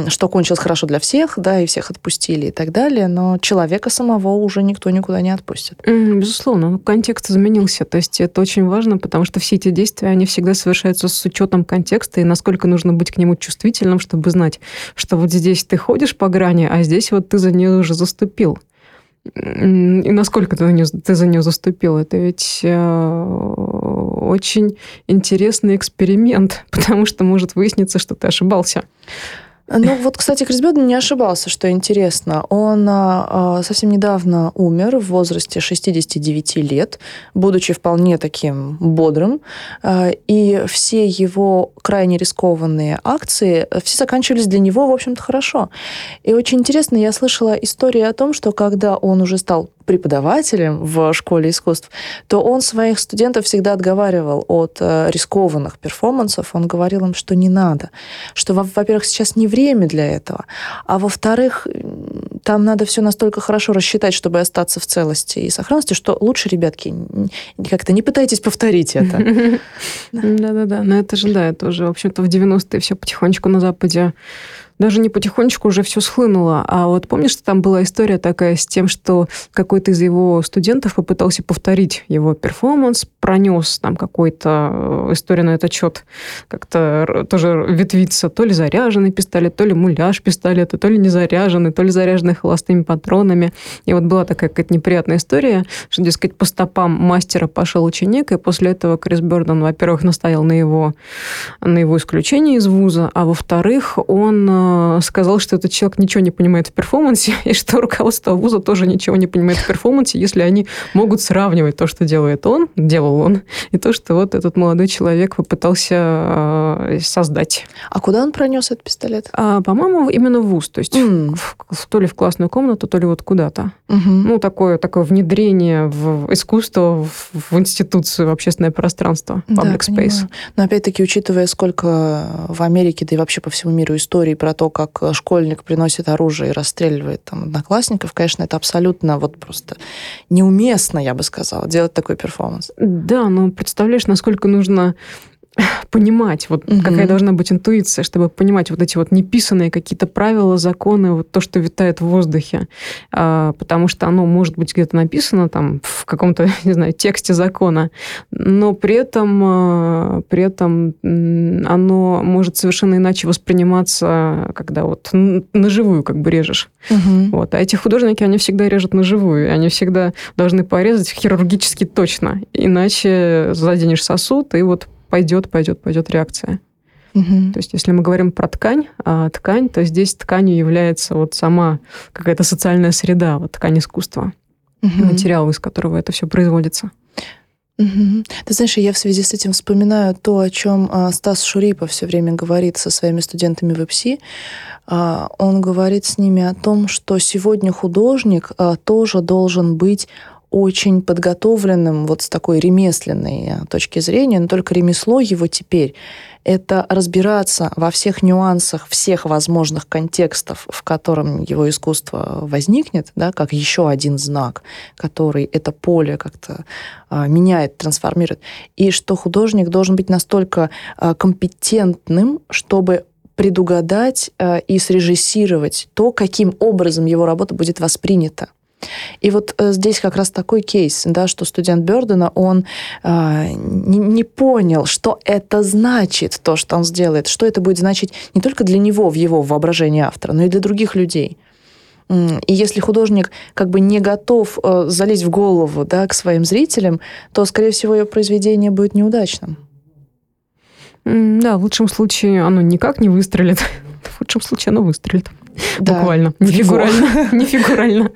[0.08, 4.28] что кончилось хорошо для всех, да, и всех отпустили и так далее, но человека самого
[4.28, 5.80] уже никто никуда не отпустит.
[5.84, 10.26] Безусловно, ну, контекст изменился, то есть это очень важно, потому что все эти действия, они
[10.26, 14.60] всегда совершаются с учетом контекста и насколько нужно быть к нему чувствительным, чтобы знать,
[14.94, 18.58] что вот здесь ты ходишь по грани, а здесь вот ты за нее уже заступил.
[19.34, 21.96] И насколько ты, за нее, ты за нее заступил?
[21.96, 23.24] Это ведь э,
[24.20, 28.84] очень интересный эксперимент, потому что может выясниться, что ты ошибался.
[29.66, 32.44] Ну вот, кстати, Крис Бёрден не ошибался, что интересно.
[32.50, 36.98] Он а, совсем недавно умер в возрасте 69 лет,
[37.32, 39.40] будучи вполне таким бодрым.
[39.82, 45.70] А, и все его крайне рискованные акции, все заканчивались для него, в общем-то, хорошо.
[46.24, 51.12] И очень интересно, я слышала историю о том, что когда он уже стал преподавателем в
[51.12, 51.90] школе искусств,
[52.26, 56.54] то он своих студентов всегда отговаривал от э, рискованных перформансов.
[56.54, 57.90] Он говорил им, что не надо,
[58.34, 60.44] что, во-первых, сейчас не время для этого,
[60.86, 61.66] а во-вторых,
[62.44, 66.94] там надо все настолько хорошо рассчитать, чтобы остаться в целости и сохранности, что лучше, ребятки,
[67.68, 69.18] как-то не пытайтесь повторить это.
[70.12, 74.12] Да-да-да, но это же, да, это уже, в общем-то, в 90-е все потихонечку на Западе
[74.78, 76.64] даже не потихонечку уже все схлынуло.
[76.66, 80.96] А вот помнишь, что там была история такая с тем, что какой-то из его студентов
[80.96, 84.70] попытался повторить его перформанс, пронес там какой-то
[85.08, 86.04] э, история на этот счет,
[86.48, 91.72] как-то тоже ветвится, то ли заряженный пистолет, то ли муляж пистолета, то ли не заряженный,
[91.72, 93.52] то ли заряженный холостыми патронами.
[93.86, 98.36] И вот была такая какая-то неприятная история, что, дескать, по стопам мастера пошел ученик, и
[98.36, 100.94] после этого Крис Бёрден, во-первых, настоял на его,
[101.60, 106.30] на его исключении из вуза, а во-вторых, он э, сказал, что этот человек ничего не
[106.30, 110.66] понимает в перформансе, и что руководство вуза тоже ничего не понимает в перформансе, если они
[110.92, 115.36] могут сравнивать то, что делает он, делал он, и то, что вот этот молодой человек
[115.36, 117.66] попытался э, создать.
[117.90, 119.28] А куда он пронес этот пистолет?
[119.32, 121.34] А, по-моему, именно в вуз, то есть mm.
[121.34, 123.72] в, в, то ли в классную комнату, то ли вот куда-то.
[123.88, 123.98] Mm-hmm.
[124.06, 129.94] Ну, такое, такое внедрение в искусство, в, в институцию, в общественное пространство, public да, space.
[129.94, 130.28] Понимаю.
[130.56, 134.70] Но опять-таки, учитывая, сколько в Америке, да и вообще по всему миру историй про то,
[134.70, 139.76] как школьник приносит оружие и расстреливает там одноклассников, конечно, это абсолютно вот просто
[140.30, 142.70] неуместно, я бы сказала, делать такой перформанс.
[142.78, 144.94] Да, но представляешь, насколько нужно
[145.90, 146.82] понимать, вот угу.
[146.82, 151.40] какая должна быть интуиция, чтобы понимать вот эти вот неписанные какие-то правила, законы, вот то,
[151.40, 152.68] что витает в воздухе.
[153.12, 157.90] А, потому что оно может быть где-то написано там в каком-то, не знаю, тексте закона,
[158.30, 166.02] но при этом, а, при этом оно может совершенно иначе восприниматься, когда вот на живую
[166.02, 166.70] как бы режешь.
[166.90, 167.36] Угу.
[167.36, 167.54] Вот.
[167.54, 173.50] А эти художники, они всегда режут на живую, они всегда должны порезать хирургически точно, иначе
[173.52, 176.58] заденешь сосуд, и вот пойдет, пойдет, пойдет реакция.
[177.14, 177.52] Угу.
[177.52, 181.78] То есть, если мы говорим про ткань, а ткань, то здесь тканью является вот сама
[182.12, 184.32] какая-то социальная среда, вот ткань искусства,
[184.82, 185.04] угу.
[185.04, 186.90] материал, из которого это все производится.
[187.78, 188.24] Угу.
[188.44, 192.06] Ты знаешь, я в связи с этим вспоминаю то, о чем а, Стас Шурипов все
[192.06, 194.18] время говорит со своими студентами в ИПСИ.
[194.88, 200.08] А, он говорит с ними о том, что сегодня художник а, тоже должен быть
[200.54, 205.94] очень подготовленным вот с такой ремесленной э, точки зрения, но только ремесло его теперь—
[206.44, 213.52] это разбираться во всех нюансах, всех возможных контекстов, в котором его искусство возникнет, да, как
[213.52, 214.62] еще один знак,
[214.94, 216.64] который это поле как-то
[217.08, 218.40] а, меняет, трансформирует,
[218.76, 226.54] и что художник должен быть настолько а, компетентным, чтобы предугадать э, и срежиссировать то, каким
[226.60, 228.50] образом его работа будет воспринята.
[229.20, 232.66] И вот э, здесь как раз такой кейс, да, что студент Бёрдена, он
[233.02, 238.12] э, не, не понял, что это значит, то, что он сделает, что это будет значить
[238.34, 241.38] не только для него в его воображении автора, но и для других людей.
[242.10, 247.00] И если художник как бы не готов э, залезть в голову да, к своим зрителям,
[247.32, 249.56] то, скорее всего, ее произведение будет неудачным.
[251.04, 253.58] Да, в лучшем случае оно никак не выстрелит.
[254.02, 255.28] В худшем случае оно выстрелит.
[255.80, 256.34] Да, Буквально.
[256.40, 257.28] Не фигурально.
[257.32, 258.10] Не фигурально.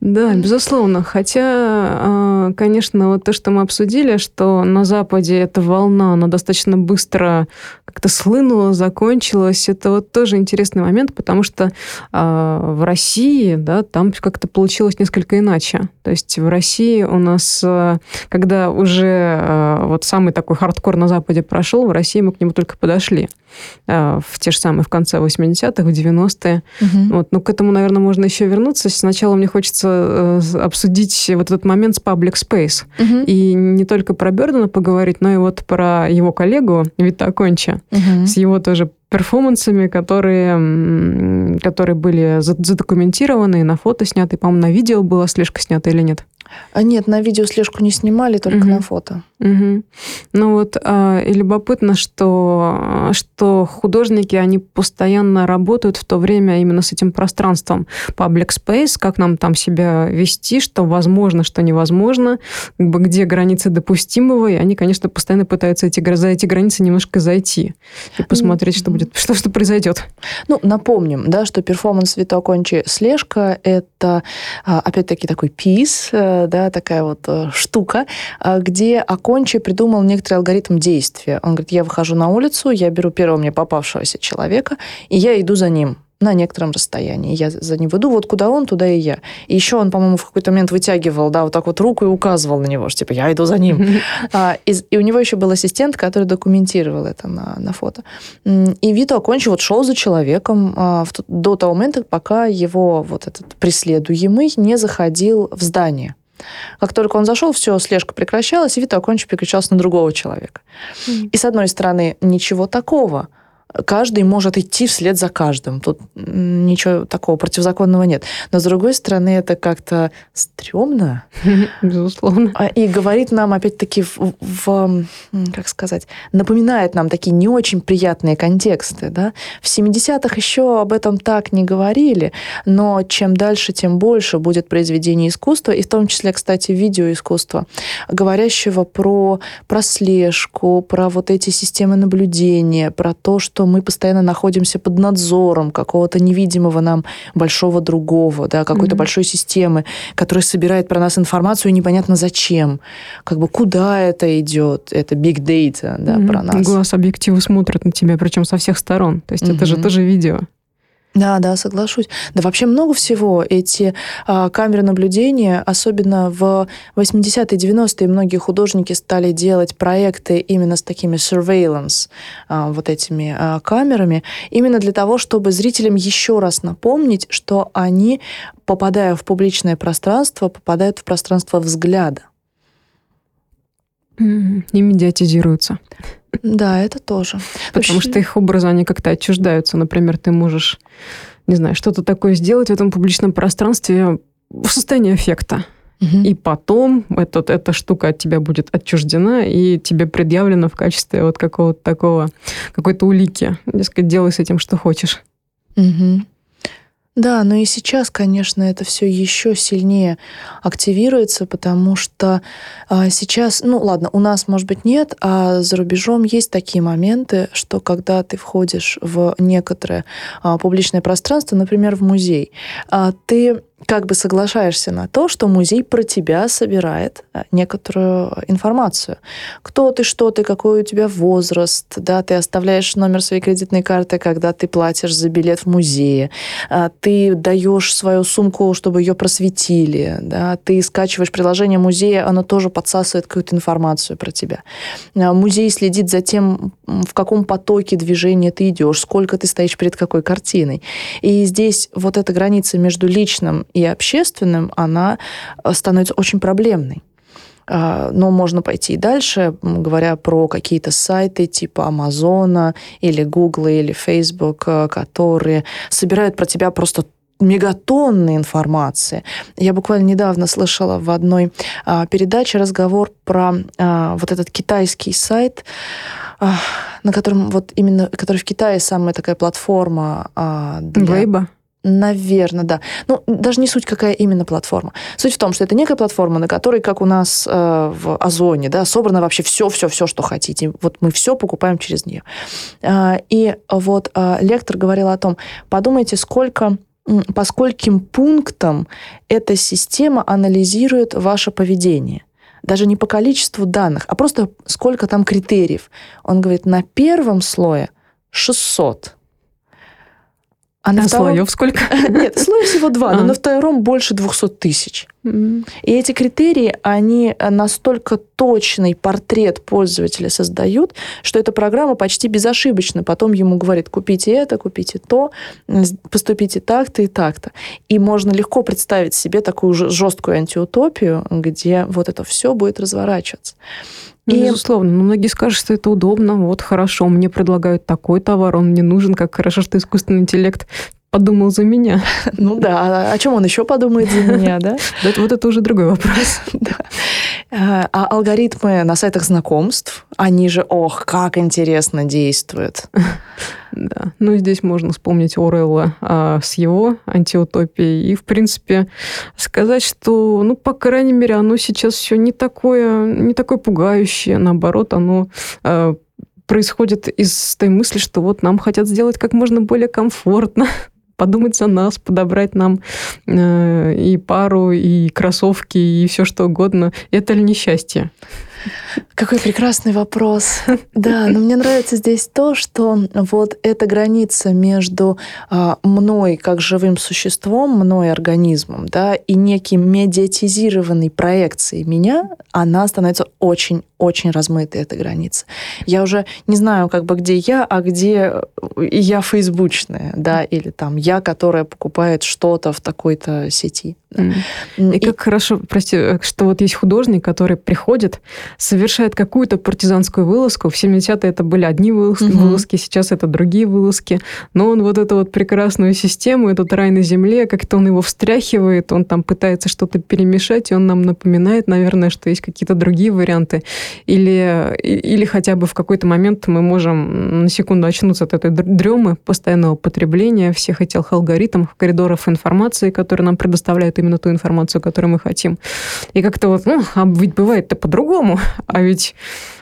[0.00, 1.02] Да, безусловно.
[1.02, 6.78] Хотя, а, конечно, вот то, что мы обсудили, что на Западе эта волна, она достаточно
[6.78, 7.46] быстро
[7.84, 11.70] как-то слынула, закончилась, это вот тоже интересный момент, потому что
[12.12, 15.82] а, в России, да, там как-то получилось несколько иначе.
[16.02, 17.98] То есть в России у нас, а,
[18.30, 22.78] когда уже вот самый такой хардкор на Западе прошел, в России мы к нему только
[22.78, 23.28] подошли
[23.86, 26.62] в те же самые в конце 80-х, в 90-е.
[26.80, 27.14] Угу.
[27.14, 27.28] Вот.
[27.32, 28.88] Но к этому, наверное, можно еще вернуться.
[28.88, 32.84] Сначала мне хочется э, обсудить вот этот момент с Public Space.
[32.98, 33.24] Угу.
[33.26, 38.26] И не только про Бердена поговорить, но и вот про его коллегу Вита Конча угу.
[38.26, 45.26] с его тоже перформансами, которые, которые были задокументированы, на фото сняты, по-моему, на видео была
[45.26, 46.24] слежка снята или нет?
[46.72, 48.68] А нет, на видео слежку не снимали, только угу.
[48.68, 49.22] на фото.
[49.40, 49.82] Угу.
[50.34, 56.82] Ну вот, а, и любопытно, что, что художники, они постоянно работают в то время именно
[56.82, 57.86] с этим пространством
[58.16, 62.38] public space, как нам там себя вести, что возможно, что невозможно,
[62.76, 67.18] как бы где границы допустимого, и они, конечно, постоянно пытаются эти, за эти границы немножко
[67.18, 67.74] зайти
[68.18, 70.04] и посмотреть, что будет, что, что произойдет.
[70.48, 74.22] Ну, напомним, да, что перформанс Вито Кончи «Слежка»— это,
[74.66, 76.10] а, опять-таки, такой пис,
[76.46, 78.06] да, такая вот э, штука,
[78.38, 81.40] а, где Акончи придумал некоторый алгоритм действия.
[81.42, 84.76] Он говорит, я выхожу на улицу, я беру первого мне попавшегося человека,
[85.08, 87.34] и я иду за ним на некотором расстоянии.
[87.34, 89.18] Я за ним иду, вот куда он, туда и я.
[89.48, 92.60] И еще он, по-моему, в какой-то момент вытягивал, да, вот так вот руку и указывал
[92.60, 93.80] на него, что типа я иду за ним.
[94.32, 98.02] А, и, и у него еще был ассистент, который документировал это на, на фото.
[98.44, 103.26] И Вито окончил, вот шел за человеком а, в, до того момента, пока его вот
[103.26, 106.14] этот преследуемый не заходил в здание.
[106.78, 110.60] Как только он зашел, все, слежка прекращалась, и Вита Акончи переключался на другого человека.
[111.06, 111.30] Mm.
[111.30, 113.28] И с одной стороны, ничего такого–
[113.86, 115.80] каждый может идти вслед за каждым.
[115.80, 118.24] Тут ничего такого противозаконного нет.
[118.52, 121.24] Но, с другой стороны, это как-то стрёмно.
[121.82, 122.52] Безусловно.
[122.54, 125.04] А, и говорит нам, опять-таки, в, в,
[125.54, 129.10] как сказать, напоминает нам такие не очень приятные контексты.
[129.10, 129.32] Да?
[129.62, 132.32] В 70-х еще об этом так не говорили,
[132.64, 137.66] но чем дальше, тем больше будет произведений искусства, и в том числе, кстати, видеоискусства,
[138.08, 144.78] говорящего про прослежку, про вот эти системы наблюдения, про то, что что мы постоянно находимся
[144.78, 148.98] под надзором какого-то невидимого нам большого другого, да, какой-то mm-hmm.
[148.98, 152.80] большой системы, которая собирает про нас информацию непонятно зачем,
[153.22, 156.26] как бы куда это идет, это big data, да, mm-hmm.
[156.26, 156.66] про нас.
[156.66, 159.20] Глаз объектива смотрит на тебя, причем со всех сторон.
[159.20, 159.56] То есть mm-hmm.
[159.56, 160.40] это же тоже видео.
[161.14, 162.08] Да, да, соглашусь.
[162.34, 163.44] Да вообще много всего.
[163.48, 163.94] Эти
[164.26, 171.16] а, камеры наблюдения, особенно в 80-е, 90-е, многие художники стали делать проекты именно с такими
[171.16, 172.08] surveillance,
[172.48, 178.20] а, вот этими а, камерами, именно для того, чтобы зрителям еще раз напомнить, что они,
[178.64, 182.22] попадая в публичное пространство, попадают в пространство взгляда.
[184.18, 185.78] И медиатизируются.
[186.42, 187.38] Да, это тоже.
[187.72, 188.10] Потому Вообще...
[188.10, 189.76] что их образы, они как-то отчуждаются.
[189.76, 190.78] Например, ты можешь,
[191.46, 194.18] не знаю, что-то такое сделать в этом публичном пространстве
[194.50, 195.64] в состоянии эффекта.
[196.00, 196.22] Угу.
[196.22, 201.36] И потом этот, эта штука от тебя будет отчуждена, и тебе предъявлена в качестве вот
[201.36, 202.30] какого-то такого,
[202.72, 203.58] какой-то улики.
[203.66, 205.22] Дескать, делай с этим, что хочешь.
[205.76, 206.22] Угу.
[207.20, 210.16] Да, но и сейчас, конечно, это все еще сильнее
[210.62, 212.40] активируется, потому что
[212.88, 217.50] а, сейчас, ну ладно, у нас, может быть, нет, а за рубежом есть такие моменты,
[217.52, 220.06] что когда ты входишь в некоторое
[220.42, 222.52] а, публичное пространство, например, в музей,
[222.88, 229.16] а, ты как бы соглашаешься на то, что музей про тебя собирает э, некоторую информацию.
[229.62, 234.18] Кто ты, что ты, какой у тебя возраст, да, ты оставляешь номер своей кредитной карты,
[234.18, 236.30] когда ты платишь за билет в музее,
[236.68, 242.68] а, ты даешь свою сумку, чтобы ее просветили, да, ты скачиваешь приложение музея, оно тоже
[242.68, 244.62] подсасывает какую-то информацию про тебя.
[245.16, 249.96] А, музей следит за тем, в каком потоке движения ты идешь, сколько ты стоишь перед
[249.96, 250.82] какой картиной.
[251.22, 255.18] И здесь вот эта граница между личным и общественным, она
[255.64, 257.02] э, становится очень проблемной.
[257.72, 263.92] А, но можно пойти и дальше, говоря про какие-то сайты типа Амазона или Google или
[263.92, 267.04] Facebook, э, которые собирают про тебя просто
[267.40, 269.24] мегатонны информации.
[269.56, 271.52] Я буквально недавно слышала в одной
[271.86, 275.64] а, передаче разговор про а, вот этот китайский сайт,
[276.38, 276.56] а,
[277.02, 281.16] на котором вот именно, который в Китае самая такая платформа а, для...
[281.16, 281.48] Вейба?
[281.82, 282.80] Наверное, да.
[283.08, 284.92] Ну, даже не суть, какая именно платформа.
[285.16, 288.68] Суть в том, что это некая платформа, на которой, как у нас э, в Озоне,
[288.68, 290.72] да, собрано вообще все, все, все, что хотите.
[290.82, 292.22] Вот мы все покупаем через нее.
[292.82, 295.38] Э, и вот э, лектор говорил о том,
[295.70, 296.76] подумайте, сколько
[297.34, 298.86] по скольким пунктам
[299.28, 302.24] эта система анализирует ваше поведение.
[302.62, 305.90] Даже не по количеству данных, а просто сколько там критериев.
[306.22, 307.88] Он говорит, на первом слое
[308.30, 309.16] 600,
[310.82, 311.26] а, на а втором...
[311.26, 311.80] слоев сколько?
[312.08, 313.14] Нет, слоев всего два, а.
[313.14, 315.06] но на втором больше 200 тысяч.
[315.22, 323.34] И эти критерии, они настолько точный портрет пользователя создают, что эта программа почти безошибочно потом
[323.34, 325.30] ему говорит, купите это, купите то,
[326.10, 327.52] поступите так-то и так-то.
[327.90, 333.56] И можно легко представить себе такую жесткую антиутопию, где вот это все будет разворачиваться.
[334.30, 334.44] Ну, и...
[334.44, 334.90] Безусловно.
[334.90, 336.34] Но многие скажут, что это удобно.
[336.36, 340.66] Вот хорошо, мне предлагают такой товар, он мне нужен, как хорошо, что искусственный интеллект
[341.10, 342.02] подумал за меня.
[342.38, 344.76] Ну да, а о чем он еще подумает за меня, да?
[345.16, 346.40] Вот это уже другой вопрос.
[347.52, 352.84] А, а алгоритмы на сайтах знакомств, они же, ох, как интересно действуют.
[353.72, 358.12] Да, ну здесь можно вспомнить Орелла а, с его антиутопией.
[358.12, 358.86] И, в принципе,
[359.36, 364.38] сказать, что, ну, по крайней мере, оно сейчас все не такое, не такое пугающее.
[364.38, 365.26] Наоборот, оно
[365.64, 365.96] а,
[366.46, 370.68] происходит из той мысли, что вот нам хотят сделать как можно более комфортно,
[371.20, 372.80] подумать за нас, подобрать нам
[373.26, 376.94] э, и пару, и кроссовки, и все что угодно.
[377.10, 378.10] Это ли несчастье?
[379.14, 380.60] Какой прекрасный вопрос.
[380.94, 386.96] Да, но мне нравится здесь то, что вот эта граница между а, мной как живым
[386.96, 395.46] существом, мной организмом, да, и неким медиатизированной проекцией меня, она становится очень-очень размытой, эта граница.
[395.86, 398.42] Я уже не знаю, как бы где я, а где
[398.76, 403.96] я фейсбучная, да, или там я, которая покупает что-то в такой-то сети.
[404.14, 404.34] Mm.
[404.76, 408.20] И, и как хорошо, прости, что вот есть художник, который приходит,
[408.56, 410.68] совершает какую-то партизанскую вылазку.
[410.68, 412.38] В 70-е это были одни вылазки, угу.
[412.38, 414.20] вылазки, сейчас это другие вылазки.
[414.52, 418.90] Но он вот эту вот прекрасную систему, этот рай на земле, как-то он его встряхивает,
[418.90, 423.62] он там пытается что-то перемешать, и он нам напоминает, наверное, что есть какие-то другие варианты.
[424.06, 429.16] Или, или хотя бы в какой-то момент мы можем на секунду очнуться от этой дремы,
[429.16, 435.18] постоянного потребления всех этих алгоритмов, коридоров информации, которые нам предоставляют именно ту информацию, которую мы
[435.18, 435.58] хотим.
[436.12, 438.40] И как-то вот, ну, а ведь бывает-то по-другому.
[438.66, 439.14] А ведь,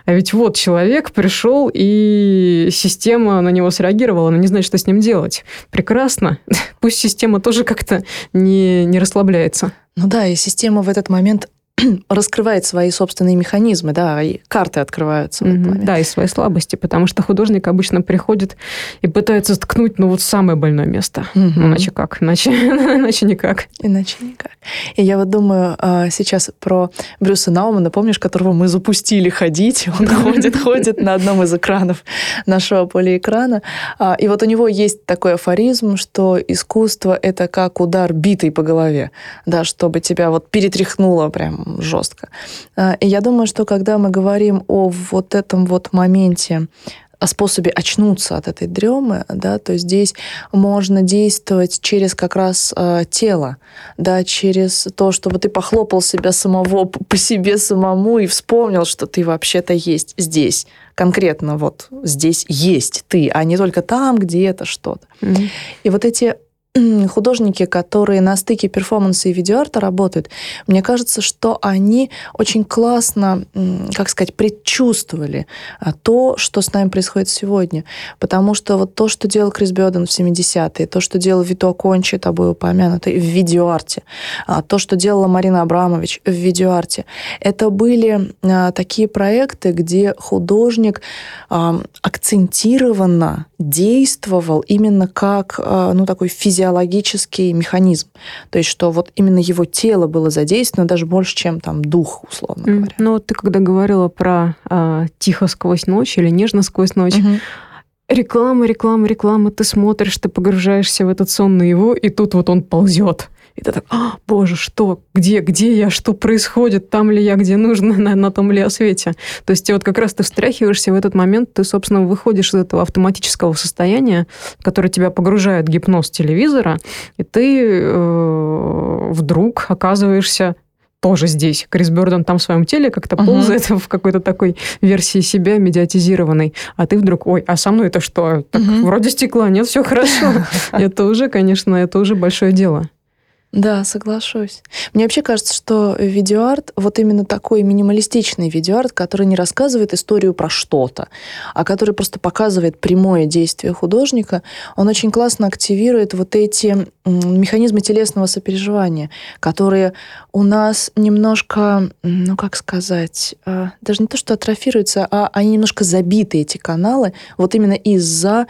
[0.05, 4.87] а ведь вот человек пришел, и система на него среагировала, она не знает, что с
[4.87, 5.45] ним делать.
[5.71, 6.39] Прекрасно.
[6.81, 9.73] Пусть система тоже как-то не, не расслабляется.
[9.97, 11.49] Ну да, и система в этот момент
[12.09, 15.45] раскрывает свои собственные механизмы, да, и карты открываются.
[15.45, 15.85] Mm-hmm.
[15.85, 18.57] Да, и свои слабости, потому что художник обычно приходит
[19.03, 21.27] и пытается ткнуть, ну, вот самое больное место.
[21.35, 21.53] Mm-hmm.
[21.57, 22.23] Ну, иначе как?
[22.23, 22.51] Иначе,
[22.97, 23.67] иначе никак.
[23.81, 24.53] Иначе никак.
[24.97, 30.07] И я вот думаю а, сейчас про Брюса Наумана, помнишь, которого мы запустили ходить, он
[30.23, 32.05] ходит, ходит на одном из экранов
[32.47, 33.63] нашего полиэкрана,
[33.99, 38.63] а, и вот у него есть такой афоризм, что искусство— это как удар битой по
[38.63, 39.11] голове,
[39.47, 42.29] да, чтобы тебя вот перетряхнуло прям жестко.
[42.77, 46.69] А, и я думаю, что когда мы говорим о вот этом вот моменте
[47.19, 50.15] о способе очнуться от этой дремы, да, то здесь
[50.53, 53.57] можно действовать через как раз э, тело,
[53.97, 59.25] да, через то, чтобы ты похлопал себя самого по себе самому и вспомнил, что ты
[59.25, 65.07] вообще-то есть здесь, конкретно вот здесь есть ты, а не только там где-то что-то.
[65.21, 65.49] Mm-hmm.
[65.83, 66.37] И вот эти
[67.09, 70.31] художники, которые на стыке перформанса и видеоарта работают,
[70.67, 73.45] мне кажется, что они очень классно,
[73.95, 75.47] как сказать, предчувствовали
[75.81, 77.85] а, то, что с нами происходит сегодня.
[78.19, 82.19] Потому что вот то, что делал Крис Бёрден в 70-е, то, что делал Вито Кончи,
[82.19, 84.03] тобой упомянутый, в видеоарте,
[84.47, 87.05] а, то, что делала Марина Абрамович в видеоарте,
[87.41, 91.03] это были а, такие проекты, где художник
[91.49, 98.09] акцентированно действовал именно как ну, такой физиологический физиологический механизм.
[98.51, 102.63] То есть, что вот именно его тело было задействовано даже больше, чем там дух, условно
[102.63, 102.75] mm.
[102.75, 102.95] говоря.
[102.99, 107.41] Ну, вот ты когда говорила про э, тихо сквозь ночь или нежно сквозь ночь, mm-hmm.
[108.11, 109.51] Реклама, реклама, реклама.
[109.51, 113.29] Ты смотришь, ты погружаешься в этот сон на его, и тут вот он ползет
[113.59, 117.57] И ты так, а, боже, что, где, где я, что происходит, там ли я, где
[117.57, 119.15] нужно, на, на том ли я свете.
[119.45, 122.83] То есть вот как раз ты встряхиваешься в этот момент, ты, собственно, выходишь из этого
[122.83, 124.29] автоматического состояния,
[124.63, 126.79] которое тебя погружает в гипноз телевизора,
[127.17, 130.55] и ты э, вдруг оказываешься
[131.01, 131.67] тоже здесь.
[131.69, 133.27] Крис Бёрден там в своем теле как-то uh-huh.
[133.27, 136.55] ползает в какой-то такой версии себя медиатизированной.
[136.77, 138.43] А ты вдруг, ой, а со мной это что?
[138.43, 138.83] Так uh-huh.
[138.85, 140.45] вроде стекла, нет, все хорошо.
[140.73, 142.89] Это уже, конечно, это уже большое дело.
[143.53, 144.63] Да, соглашусь.
[144.93, 150.51] Мне вообще кажется, что видеоарт, вот именно такой минималистичный видеоарт, который не рассказывает историю про
[150.51, 151.09] что-то,
[151.55, 154.43] а который просто показывает прямое действие художника,
[154.77, 159.09] он очень классно активирует вот эти механизмы телесного сопереживания,
[159.41, 159.95] которые
[160.39, 165.83] у нас немножко, ну как сказать, а, даже не то, что атрофируются, а они немножко
[165.83, 168.47] забиты, эти каналы, вот именно из-за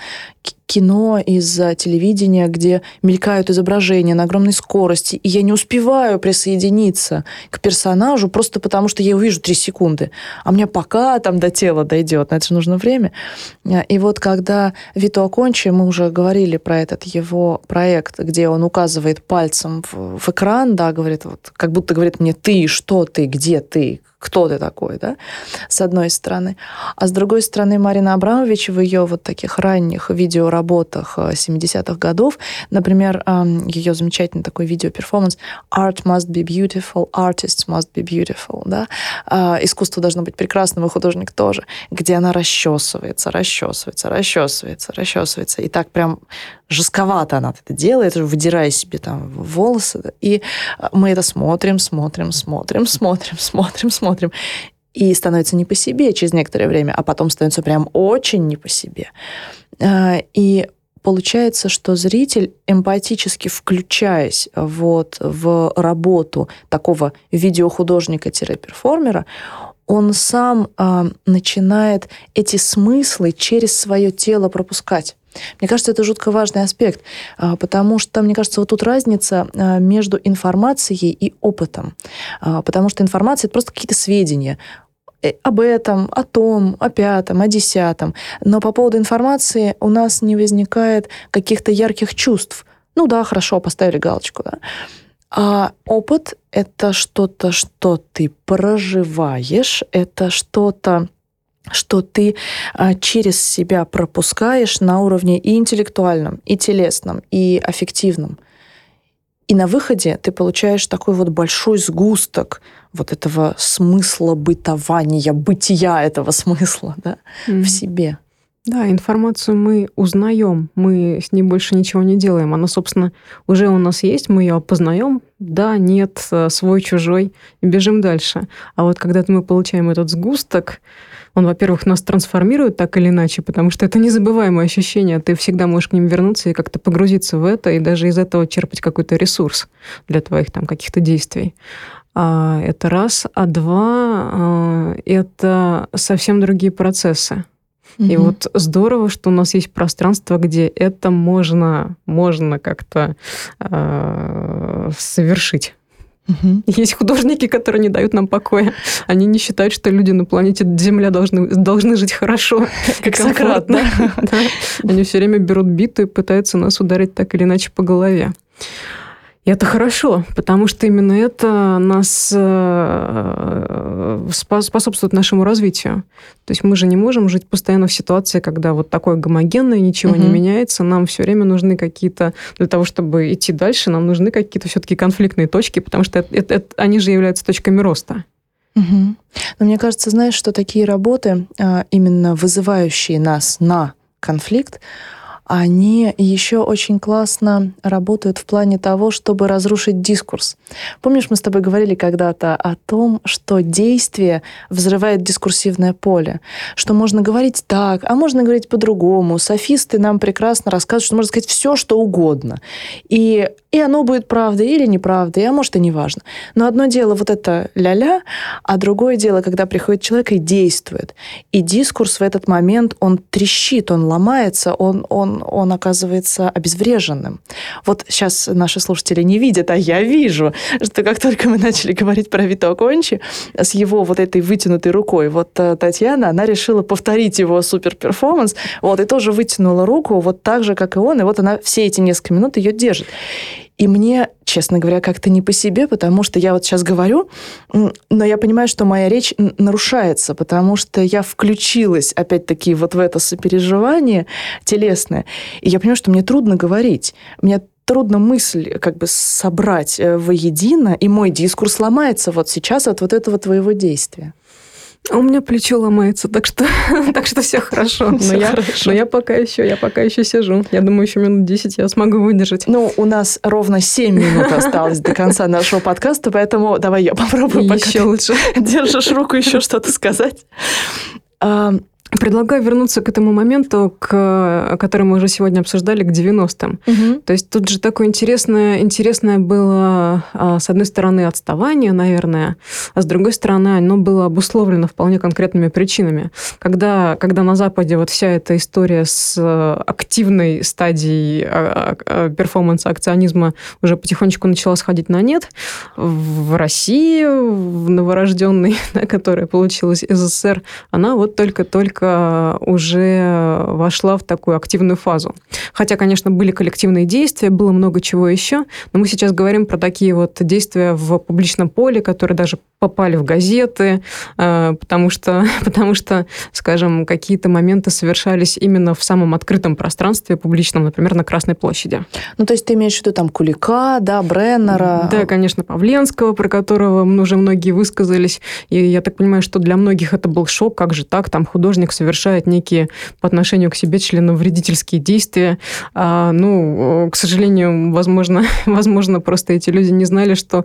[0.69, 7.59] кино, из-за телевидения, где мелькают изображения на огромной скорости, и я не успеваю присоединиться к
[7.61, 10.11] персонажу просто потому, что я увижу три секунды.
[10.45, 13.13] А мне пока там до тела дойдет, на это же нужно время.
[13.89, 19.23] И вот когда Вито Акончи, мы уже говорили про этот его проект, где он указывает
[19.23, 23.61] пальцем в, в экран, да, говорит, вот, как будто говорит мне, ты, что ты, где
[23.61, 25.17] ты, кто ты такой, да,
[25.69, 26.57] с одной стороны.
[26.97, 32.39] А с другой стороны, Марина Абрамович в ее вот таких ранних видеоработах 70-х э, годов,
[32.71, 33.23] например,
[33.67, 35.39] ее замечательный такой видеоперформанс
[35.71, 38.89] «Art must be beautiful, artists must be beautiful», да,
[39.27, 45.69] а, искусство должно быть прекрасным, и художник тоже, где она расчесывается, расчесывается, расчесывается, расчесывается, и
[45.69, 46.19] так прям
[46.69, 50.43] жестковато она это делает, выдирая себе там волосы, и
[50.93, 54.33] мы это смотрим, смотрим, смотрим, смотрим, смотрим, смотрим, смотрим,
[54.95, 58.69] и становится не по себе через некоторое время, а потом становится прям очень не по
[58.69, 59.11] себе.
[59.81, 60.69] А, и
[61.03, 69.25] получается, что зритель, эмпатически включаясь вот в работу такого видеохудожника-перформера,
[69.87, 75.17] он сам э, начинает эти смыслы через свое тело пропускать.
[75.61, 77.01] Мне кажется, это жутко важный аспект,
[77.37, 81.95] а, потому что, мне кажется, вот тут разница а, между информацией и опытом.
[82.41, 84.59] А, потому что информация— это просто какие-то сведения
[85.23, 88.15] э, об этом, о том, о пятом, о десятом.
[88.45, 92.65] Но по поводу информации у нас не возникает каких-то ярких чувств.
[92.95, 94.59] Ну да, хорошо, поставили галочку, да.
[95.31, 101.09] А опыт— это что-то, что ты проживаешь, это что-то,
[101.73, 102.35] что ты
[102.75, 108.39] а, через себя пропускаешь на уровне и интеллектуальном, и телесном, и аффективном.
[109.47, 112.61] И на выходе ты получаешь такой вот большой сгусток
[112.93, 117.17] вот этого смысла бытования, бытия этого смысла да,
[117.47, 117.63] mm-hmm.
[117.63, 118.19] в себе.
[118.69, 122.53] Да, информацию мы узнаем, мы с ней больше ничего не делаем.
[122.53, 123.13] Она, собственно,
[123.47, 125.23] уже у нас есть, мы ее опознаем.
[125.39, 128.47] Да, нет, э, свой, чужой, бежим дальше.
[128.77, 130.83] А вот когда мы получаем этот сгусток,
[131.33, 135.19] он, во-первых, нас трансформирует так или иначе, потому что это незабываемое ощущение.
[135.19, 138.47] Ты всегда можешь к ним вернуться и как-то погрузиться в это, и даже из этого
[138.47, 139.69] черпать какой-то ресурс
[140.09, 141.55] для твоих там каких-то действий.
[142.15, 143.27] А, это раз.
[143.33, 147.45] А два, а, это совсем другие процессы.
[147.99, 148.27] И угу.
[148.27, 153.17] вот здорово, что у нас есть пространство, где это можно, можно как-то
[153.61, 155.75] э, совершить.
[156.29, 156.63] Угу.
[156.67, 158.75] Есть художники, которые не дают нам покоя.
[159.07, 162.67] Они не считают, что люди на планете Земля должны, должны жить хорошо.
[163.03, 163.85] Как Сократ, да?
[164.17, 164.39] да?
[164.85, 168.33] Они все время берут биту и пытаются нас ударить так или иначе по голове.
[169.49, 176.05] И это хорошо, потому что именно это нас э, способствует нашему развитию.
[176.45, 180.13] То есть мы же не можем жить постоянно в ситуации, когда вот такое гомогенное, ничего
[180.13, 180.21] угу.
[180.21, 180.85] не меняется.
[180.85, 185.47] Нам все время нужны какие-то, для того, чтобы идти дальше, нам нужны какие-то все-таки конфликтные
[185.47, 188.25] точки, потому что это, это, это, они же являются точками роста.
[188.77, 189.15] Угу.
[189.61, 194.81] Но мне кажется, знаешь, что такие работы, а, именно вызывающие нас на конфликт,
[195.49, 200.59] они еще очень классно работают в плане того, чтобы разрушить дискурс.
[201.01, 206.41] Помнишь, мы с тобой говорили когда-то о том, что действие взрывает дискурсивное поле,
[206.75, 209.39] что можно говорить так, а можно говорить по-другому.
[209.39, 212.61] Софисты нам прекрасно рассказывают, что можно сказать все, что угодно.
[213.09, 216.23] И, и оно будет правдой или неправдой, а может и не важно.
[216.55, 218.21] Но одно дело вот это ля-ля,
[218.63, 221.15] а другое дело, когда приходит человек и действует.
[221.53, 227.41] И дискурс в этот момент, он трещит, он ломается, он, он он, оказывается обезвреженным.
[227.85, 232.31] Вот сейчас наши слушатели не видят, а я вижу, что как только мы начали говорить
[232.31, 233.21] про Вито Кончи
[233.57, 239.01] с его вот этой вытянутой рукой, вот э, Татьяна, она решила повторить его супер-перформанс, вот,
[239.01, 242.01] и тоже вытянула руку вот так же, как и он, и вот она все эти
[242.01, 243.07] несколько минут ее держит.
[243.79, 247.31] И мне, честно говоря, как-то не по себе, потому что я вот сейчас говорю,
[247.73, 253.21] но я понимаю, что моя речь нарушается, потому что я включилась опять-таки вот в это
[253.21, 254.27] сопереживание
[254.65, 255.25] телесное.
[255.61, 257.15] И я понимаю, что мне трудно говорить.
[257.41, 263.01] Мне трудно мысль как бы собрать э, воедино, и мой дискурс ломается вот сейчас от
[263.01, 264.35] вот этого твоего действия.
[265.11, 266.67] А у меня плечо ломается, так что,
[267.15, 268.11] так что все хорошо.
[268.11, 268.91] Но, все я, хорошо.
[268.91, 270.65] но я пока еще, я пока еще сижу.
[270.71, 272.65] Я думаю, еще минут 10 я смогу выдержать.
[272.67, 277.65] Ну, у нас ровно 7 минут осталось до конца нашего подкаста, поэтому давай я попробую.
[277.65, 278.35] Еще лучше.
[278.57, 280.45] Держишь руку еще что-то сказать.
[282.11, 286.81] Предлагаю вернуться к этому моменту, к, который мы уже сегодня обсуждали, к 90-м.
[286.87, 287.21] Угу.
[287.21, 292.57] То есть тут же такое интересное, интересное было, а, с одной стороны, отставание, наверное,
[292.95, 296.31] а с другой стороны, оно было обусловлено вполне конкретными причинами.
[296.59, 299.37] Когда, когда на Западе вот вся эта история с
[299.87, 301.97] активной стадией а,
[302.31, 303.53] перформанса акционизма
[303.83, 305.51] уже потихонечку начала сходить на нет,
[305.97, 308.77] в России, в новорожденной,
[309.09, 315.35] которая получилась СССР, она вот только-только только уже вошла в такую активную фазу.
[315.73, 320.15] Хотя, конечно, были коллективные действия, было много чего еще, но мы сейчас говорим про такие
[320.15, 324.03] вот действия в публичном поле, которые даже попали в газеты,
[324.37, 330.85] э, потому что, потому что скажем, какие-то моменты совершались именно в самом открытом пространстве публичном,
[330.85, 332.05] например, на Красной площади.
[332.39, 335.09] Ну, то есть ты имеешь в виду там Кулика, да, Бреннера?
[335.11, 338.41] Да, конечно, Павленского, про которого уже многие высказались.
[338.71, 341.88] И я так понимаю, что для многих это был шок, как же так, там художник
[341.89, 342.89] человек совершает некие
[343.21, 345.59] по отношению к себе членовредительские действия.
[345.95, 350.65] А, ну, к сожалению, возможно, возможно, просто эти люди не знали, что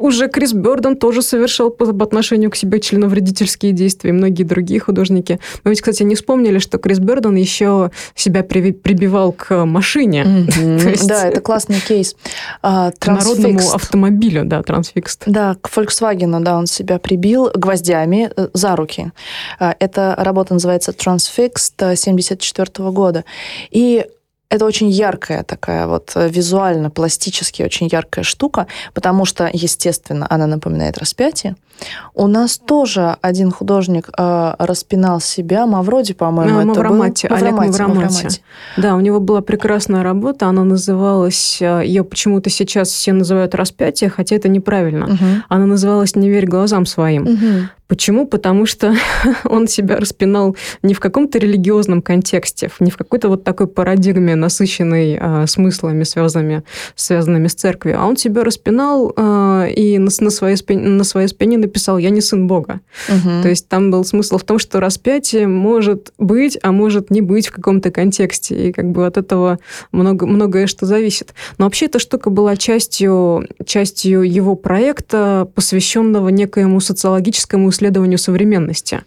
[0.00, 4.80] уже Крис Бёрден тоже совершал по, по отношению к себе членовредительские действия, и многие другие
[4.80, 5.38] художники.
[5.64, 10.22] Мы ведь, кстати, не вспомнили, что Крис Бёрден еще себя при, прибивал к машине.
[10.22, 11.06] Mm-hmm.
[11.10, 12.14] Да, это классный кейс.
[12.62, 15.24] А, к народному автомобилю, да, трансфикст.
[15.26, 19.12] Да, к Volkswagen, да, он себя прибил гвоздями э, за руки.
[19.58, 23.24] А, эта работа называется Transfixed 74 года.
[23.70, 24.06] И
[24.50, 30.46] это очень яркая такая вот э, визуально, пластически очень яркая штука, потому что, естественно, она
[30.46, 31.54] напоминает распятие.
[32.14, 37.36] У нас тоже один художник э, распинал себя, Мавроди, по-моему, а, это Мавромати, был.
[37.36, 38.42] Олег Мавромати, Мавромати.
[38.76, 44.10] Да, у него была прекрасная работа, она называлась, э, ее почему-то сейчас все называют распятие,
[44.10, 45.06] хотя это неправильно.
[45.06, 45.26] Угу.
[45.48, 47.22] Она называлась «Не верь глазам своим».
[47.22, 47.68] Угу.
[47.90, 48.24] Почему?
[48.24, 48.94] Потому что
[49.44, 55.18] он себя распинал не в каком-то религиозном контексте, не в какой-то вот такой парадигме, насыщенной
[55.20, 56.62] э, смыслами, связанными,
[56.94, 61.26] связанными с церковью, а он себя распинал э, и на, на, своей спине, на своей
[61.26, 62.78] спине написал «Я не сын Бога».
[63.08, 63.42] Угу.
[63.42, 67.48] То есть там был смысл в том, что распятие может быть, а может не быть
[67.48, 69.58] в каком-то контексте, и как бы от этого
[69.90, 71.34] много, многое что зависит.
[71.58, 79.00] Но вообще эта штука была частью, частью его проекта, посвященного некоему социологическому исследованию современности.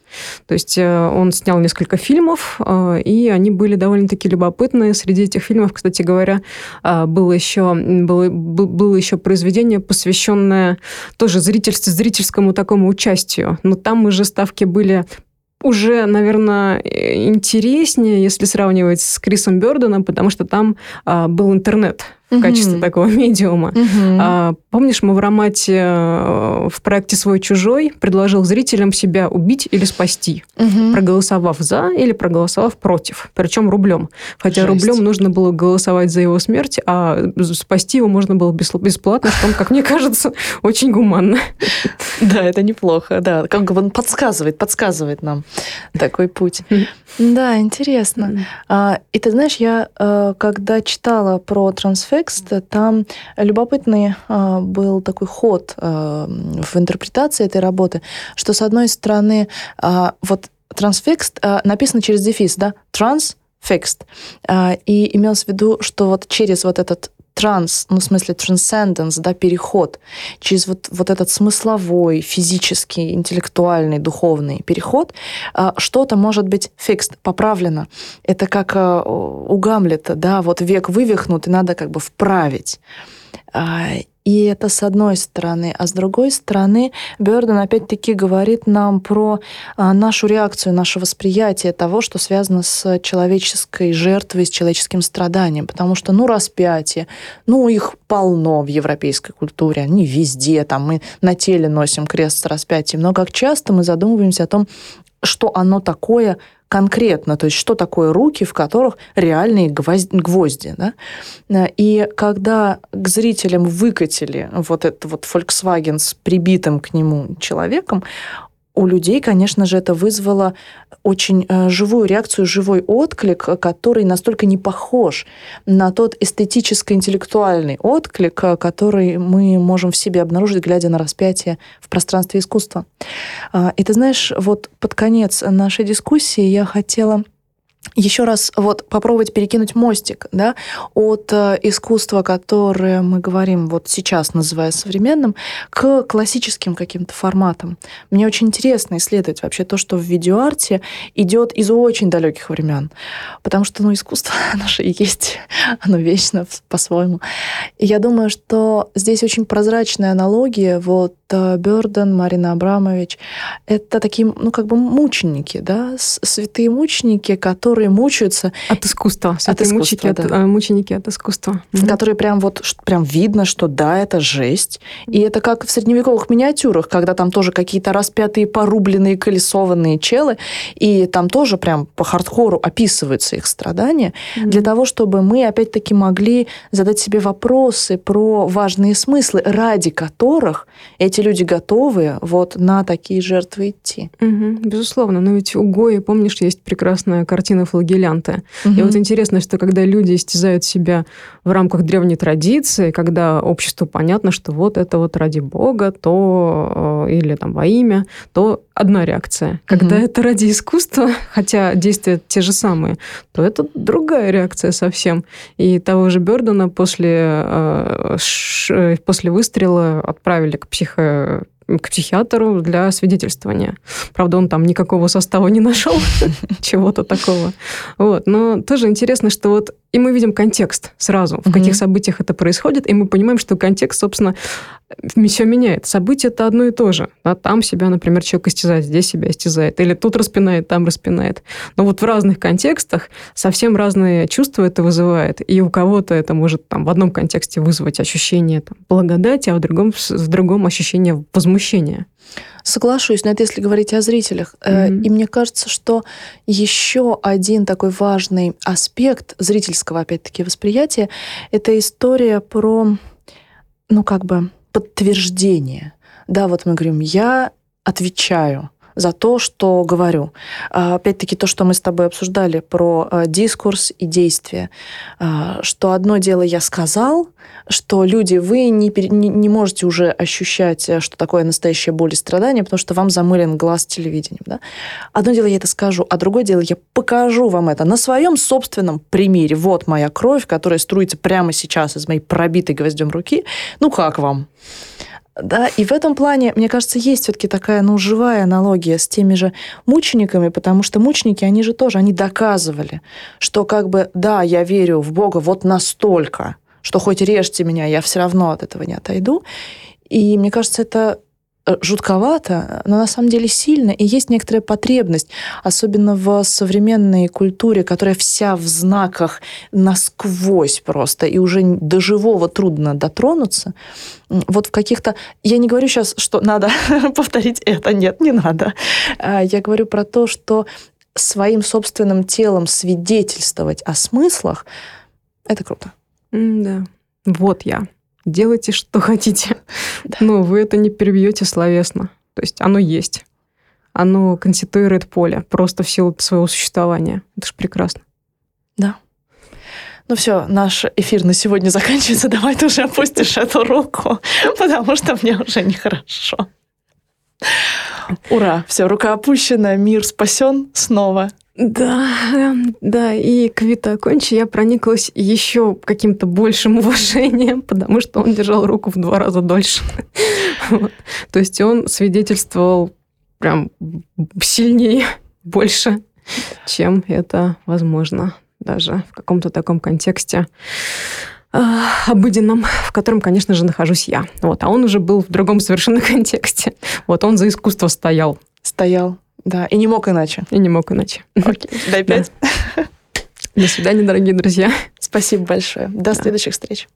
[0.47, 4.93] То есть э, он снял несколько фильмов, э, и они были довольно-таки любопытные.
[4.93, 6.41] Среди этих фильмов, кстати говоря,
[6.83, 10.77] э, было еще, было, было еще произведение, посвященное
[11.17, 13.59] тоже зрительству, зрительскому такому участию.
[13.63, 15.05] Но там уже ставки были
[15.61, 22.03] уже, наверное, интереснее, если сравнивать с Крисом Бёрденом, потому что там а, был интернет
[22.37, 23.73] в качестве такого медиума.
[24.19, 30.43] А, помнишь, Мавромати э, в проекте «Свой-чужой» предложил зрителям себя убить или спасти,
[30.93, 34.09] проголосовав за или проголосовав против, причем рублем.
[34.37, 34.85] Хотя Жесть.
[34.85, 37.23] рублем нужно было голосовать за его смерть, а
[37.53, 41.37] спасти его можно было бесплатно, что, как мне кажется, очень гуманно.
[42.21, 43.47] Да, это неплохо, да.
[43.47, 45.43] Как бы он подсказывает, подсказывает нам
[45.97, 46.61] такой путь.
[47.19, 48.45] Да, интересно.
[48.67, 53.05] А, и ты знаешь, я э, когда читала про трансфер текст, там
[53.35, 58.01] любопытный а, был такой ход а, в интерпретации этой работы,
[58.35, 64.05] что с одной стороны а, вот трансфикст написано через дефис, да, transfixed,
[64.87, 69.33] и имелось в виду, что вот через вот этот транс, ну, в смысле transcendence, да,
[69.33, 69.99] переход
[70.39, 75.13] через вот, вот этот смысловой, физический, интеллектуальный, духовный переход,
[75.53, 77.87] а, что-то может быть fixed, поправлено.
[78.23, 82.79] Это как а, у Гамлета, да, вот век вывихнут, и надо как бы вправить.
[84.25, 85.75] И это с одной стороны.
[85.77, 89.39] А с другой стороны, Бёрден опять-таки говорит нам про
[89.75, 95.67] а, нашу реакцию, наше восприятие того, что связано с человеческой жертвой, с человеческим страданием.
[95.67, 97.07] Потому что, ну, распятие,
[97.47, 102.45] ну, их полно в европейской культуре, они везде, там мы на теле носим крест с
[102.45, 103.01] распятием.
[103.01, 104.67] Но как часто мы задумываемся о том,
[105.21, 106.37] что оно такое,
[106.73, 110.73] конкретно, то есть что такое руки, в которых реальные гвозди.
[110.75, 111.67] Да?
[111.77, 118.03] И когда к зрителям выкатили вот этот вот Volkswagen с прибитым к нему человеком,
[118.75, 120.55] у людей, конечно же, это вызвало
[121.03, 125.27] очень э, живую реакцию, живой отклик, который настолько не похож
[125.65, 131.89] на тот эстетическо-интеллектуальный отклик, э, который мы можем в себе обнаружить, глядя на распятие в
[131.89, 132.85] пространстве искусства.
[133.51, 137.23] А, и ты знаешь, вот под конец нашей дискуссии я хотела
[137.95, 140.55] еще раз вот попробовать перекинуть мостик да,
[140.93, 145.35] от э, искусства, которое мы говорим вот сейчас, называя современным,
[145.69, 147.77] к классическим каким-то форматам.
[148.11, 150.81] Мне очень интересно исследовать вообще то, что в видеоарте
[151.15, 152.91] идет из очень далеких времен.
[153.41, 155.39] Потому что ну, искусство наше есть,
[155.79, 157.19] оно вечно по-своему.
[157.77, 160.79] И я думаю, что здесь очень прозрачная аналогия.
[160.79, 163.17] Вот э, Бёрден, Марина Абрамович,
[163.65, 168.51] это такие, ну, как бы мученики, да, святые мученики, которые которые мучаются.
[168.69, 169.37] От искусства.
[169.45, 170.23] От искусства, мученики, да.
[170.23, 171.63] от, э, мученики от искусства.
[171.87, 174.79] Которые прям вот прям видно, что да, это жесть.
[175.07, 180.37] И это как в средневековых миниатюрах, когда там тоже какие-то распятые, порубленные, колесованные челы,
[180.75, 184.45] и там тоже прям по хардкору описываются их страдания, mm-hmm.
[184.45, 190.67] для того, чтобы мы опять-таки могли задать себе вопросы про важные смыслы, ради которых
[190.99, 194.09] эти люди готовы вот на такие жертвы идти.
[194.19, 194.59] Mm-hmm.
[194.67, 198.43] Безусловно, но ведь у Гои, помнишь, есть прекрасная картина на флагелянты.
[198.65, 198.73] Угу.
[198.75, 201.05] И вот интересно, что когда люди истязают себя
[201.43, 207.13] в рамках древней традиции, когда обществу понятно, что вот это вот ради Бога, то э,
[207.13, 209.59] или там во имя, то одна реакция.
[209.65, 210.05] Когда угу.
[210.05, 212.97] это ради искусства, хотя действия те же самые,
[213.31, 215.23] то это другая реакция совсем.
[215.57, 222.91] И того же Бёрдена после, э, ш, после выстрела отправили к психо к психиатру для
[222.91, 223.77] свидетельствования.
[224.13, 225.95] Правда, он там никакого состава не нашел,
[226.61, 227.53] чего-то такого.
[227.97, 228.27] Вот.
[228.27, 232.89] Но тоже интересно, что вот и мы видим контекст сразу, в каких событиях это происходит,
[232.89, 234.35] и мы понимаем, что контекст, собственно,
[235.27, 235.85] все меняет.
[235.85, 237.09] Событие это одно и то же.
[237.23, 237.35] Да?
[237.35, 239.79] Там себя, например, человек истязает, здесь себя истязает.
[239.79, 241.43] Или тут распинает, там распинает.
[241.77, 245.41] Но вот в разных контекстах совсем разные чувства это вызывает.
[245.47, 249.59] И у кого-то это может там, в одном контексте вызвать ощущение там, благодати, а в
[249.59, 252.07] другом, в другом ощущение возмущения.
[252.63, 254.55] Соглашусь, но это если говорить о зрителях.
[254.61, 255.01] Mm-hmm.
[255.01, 256.03] И мне кажется, что
[256.47, 261.09] еще один такой важный аспект зрительского, опять-таки, восприятия–
[261.51, 262.97] это история про,
[263.89, 265.93] ну, как бы, подтверждение.
[266.27, 267.51] Да, вот мы говорим, я
[267.83, 270.33] отвечаю за то, что говорю.
[270.69, 274.69] А, опять-таки то, что мы с тобой обсуждали про а, дискурс и действие,
[275.19, 277.27] а, что одно дело я сказал,
[277.67, 282.15] что люди, вы не, не, не можете уже ощущать, э, что такое настоящая боль и
[282.15, 284.41] страдание, потому что вам замылен глаз телевидением.
[284.45, 284.59] Да?
[285.13, 288.99] Одно дело я это скажу, а другое дело я покажу вам это на своем собственном
[288.99, 289.55] примере.
[289.55, 293.45] Вот моя кровь, которая струится прямо сейчас из моей пробитой гвоздем руки.
[293.79, 294.47] Ну как вам?
[295.35, 299.33] Да, и в этом плане, мне кажется, есть все-таки такая, ну, живая аналогия с теми
[299.33, 299.51] же
[299.87, 303.01] мучениками, потому что мученики, они же тоже, они доказывали,
[303.39, 308.01] что как бы, да, я верю в Бога вот настолько, что хоть режьте меня, я
[308.01, 309.43] все равно от этого не отойду.
[310.07, 311.19] И мне кажется, это
[311.81, 315.29] жутковато, но на самом деле сильно, и есть некоторая потребность,
[315.63, 319.41] особенно в современной культуре, которая вся в знаках
[319.71, 323.73] насквозь просто, и уже до живого трудно дотронуться.
[324.29, 325.15] Вот в каких-то...
[325.41, 326.69] Я не говорю сейчас, что надо
[327.15, 328.73] повторить это, нет, не надо.
[329.17, 330.65] А я говорю про то, что
[331.15, 334.65] своим собственным телом свидетельствовать о смыслах,
[335.45, 335.93] это круто.
[336.31, 336.83] Да.
[337.25, 337.87] Вот я
[338.25, 339.57] делайте, что хотите.
[340.03, 340.17] Да.
[340.19, 342.09] Но вы это не перебьете словесно.
[342.33, 343.25] То есть оно есть.
[343.93, 347.21] Оно конституирует поле просто в силу своего существования.
[347.37, 348.01] Это же прекрасно.
[348.75, 348.97] Да.
[350.09, 352.27] Ну все, наш эфир на сегодня заканчивается.
[352.27, 354.19] Давай ты уже опустишь эту руку,
[354.57, 356.49] потому что мне уже нехорошо.
[358.29, 358.65] Ура!
[358.67, 361.29] Все, рука опущена, мир спасен снова.
[361.55, 368.33] Да, да, и к Вита Кончи я прониклась еще каким-то большим уважением, потому что он
[368.33, 369.83] держал руку в два раза дольше.
[370.69, 370.91] Вот.
[371.29, 372.95] То есть он свидетельствовал
[373.37, 373.69] прям
[374.41, 375.05] сильнее,
[375.43, 376.01] больше,
[376.65, 380.47] чем это возможно даже в каком-то таком контексте
[381.51, 381.59] э,
[382.07, 384.25] обыденном, в котором, конечно же, нахожусь я.
[384.41, 386.75] Вот, а он уже был в другом совершенно контексте.
[387.07, 388.39] Вот он за искусство стоял.
[388.61, 389.17] Стоял.
[389.45, 390.43] Да, и не мог иначе.
[390.51, 391.23] И не мог иначе.
[391.35, 392.31] Окей, дай пять.
[393.55, 394.71] До свидания, дорогие друзья.
[394.99, 395.89] Спасибо большое.
[395.89, 396.87] До следующих встреч.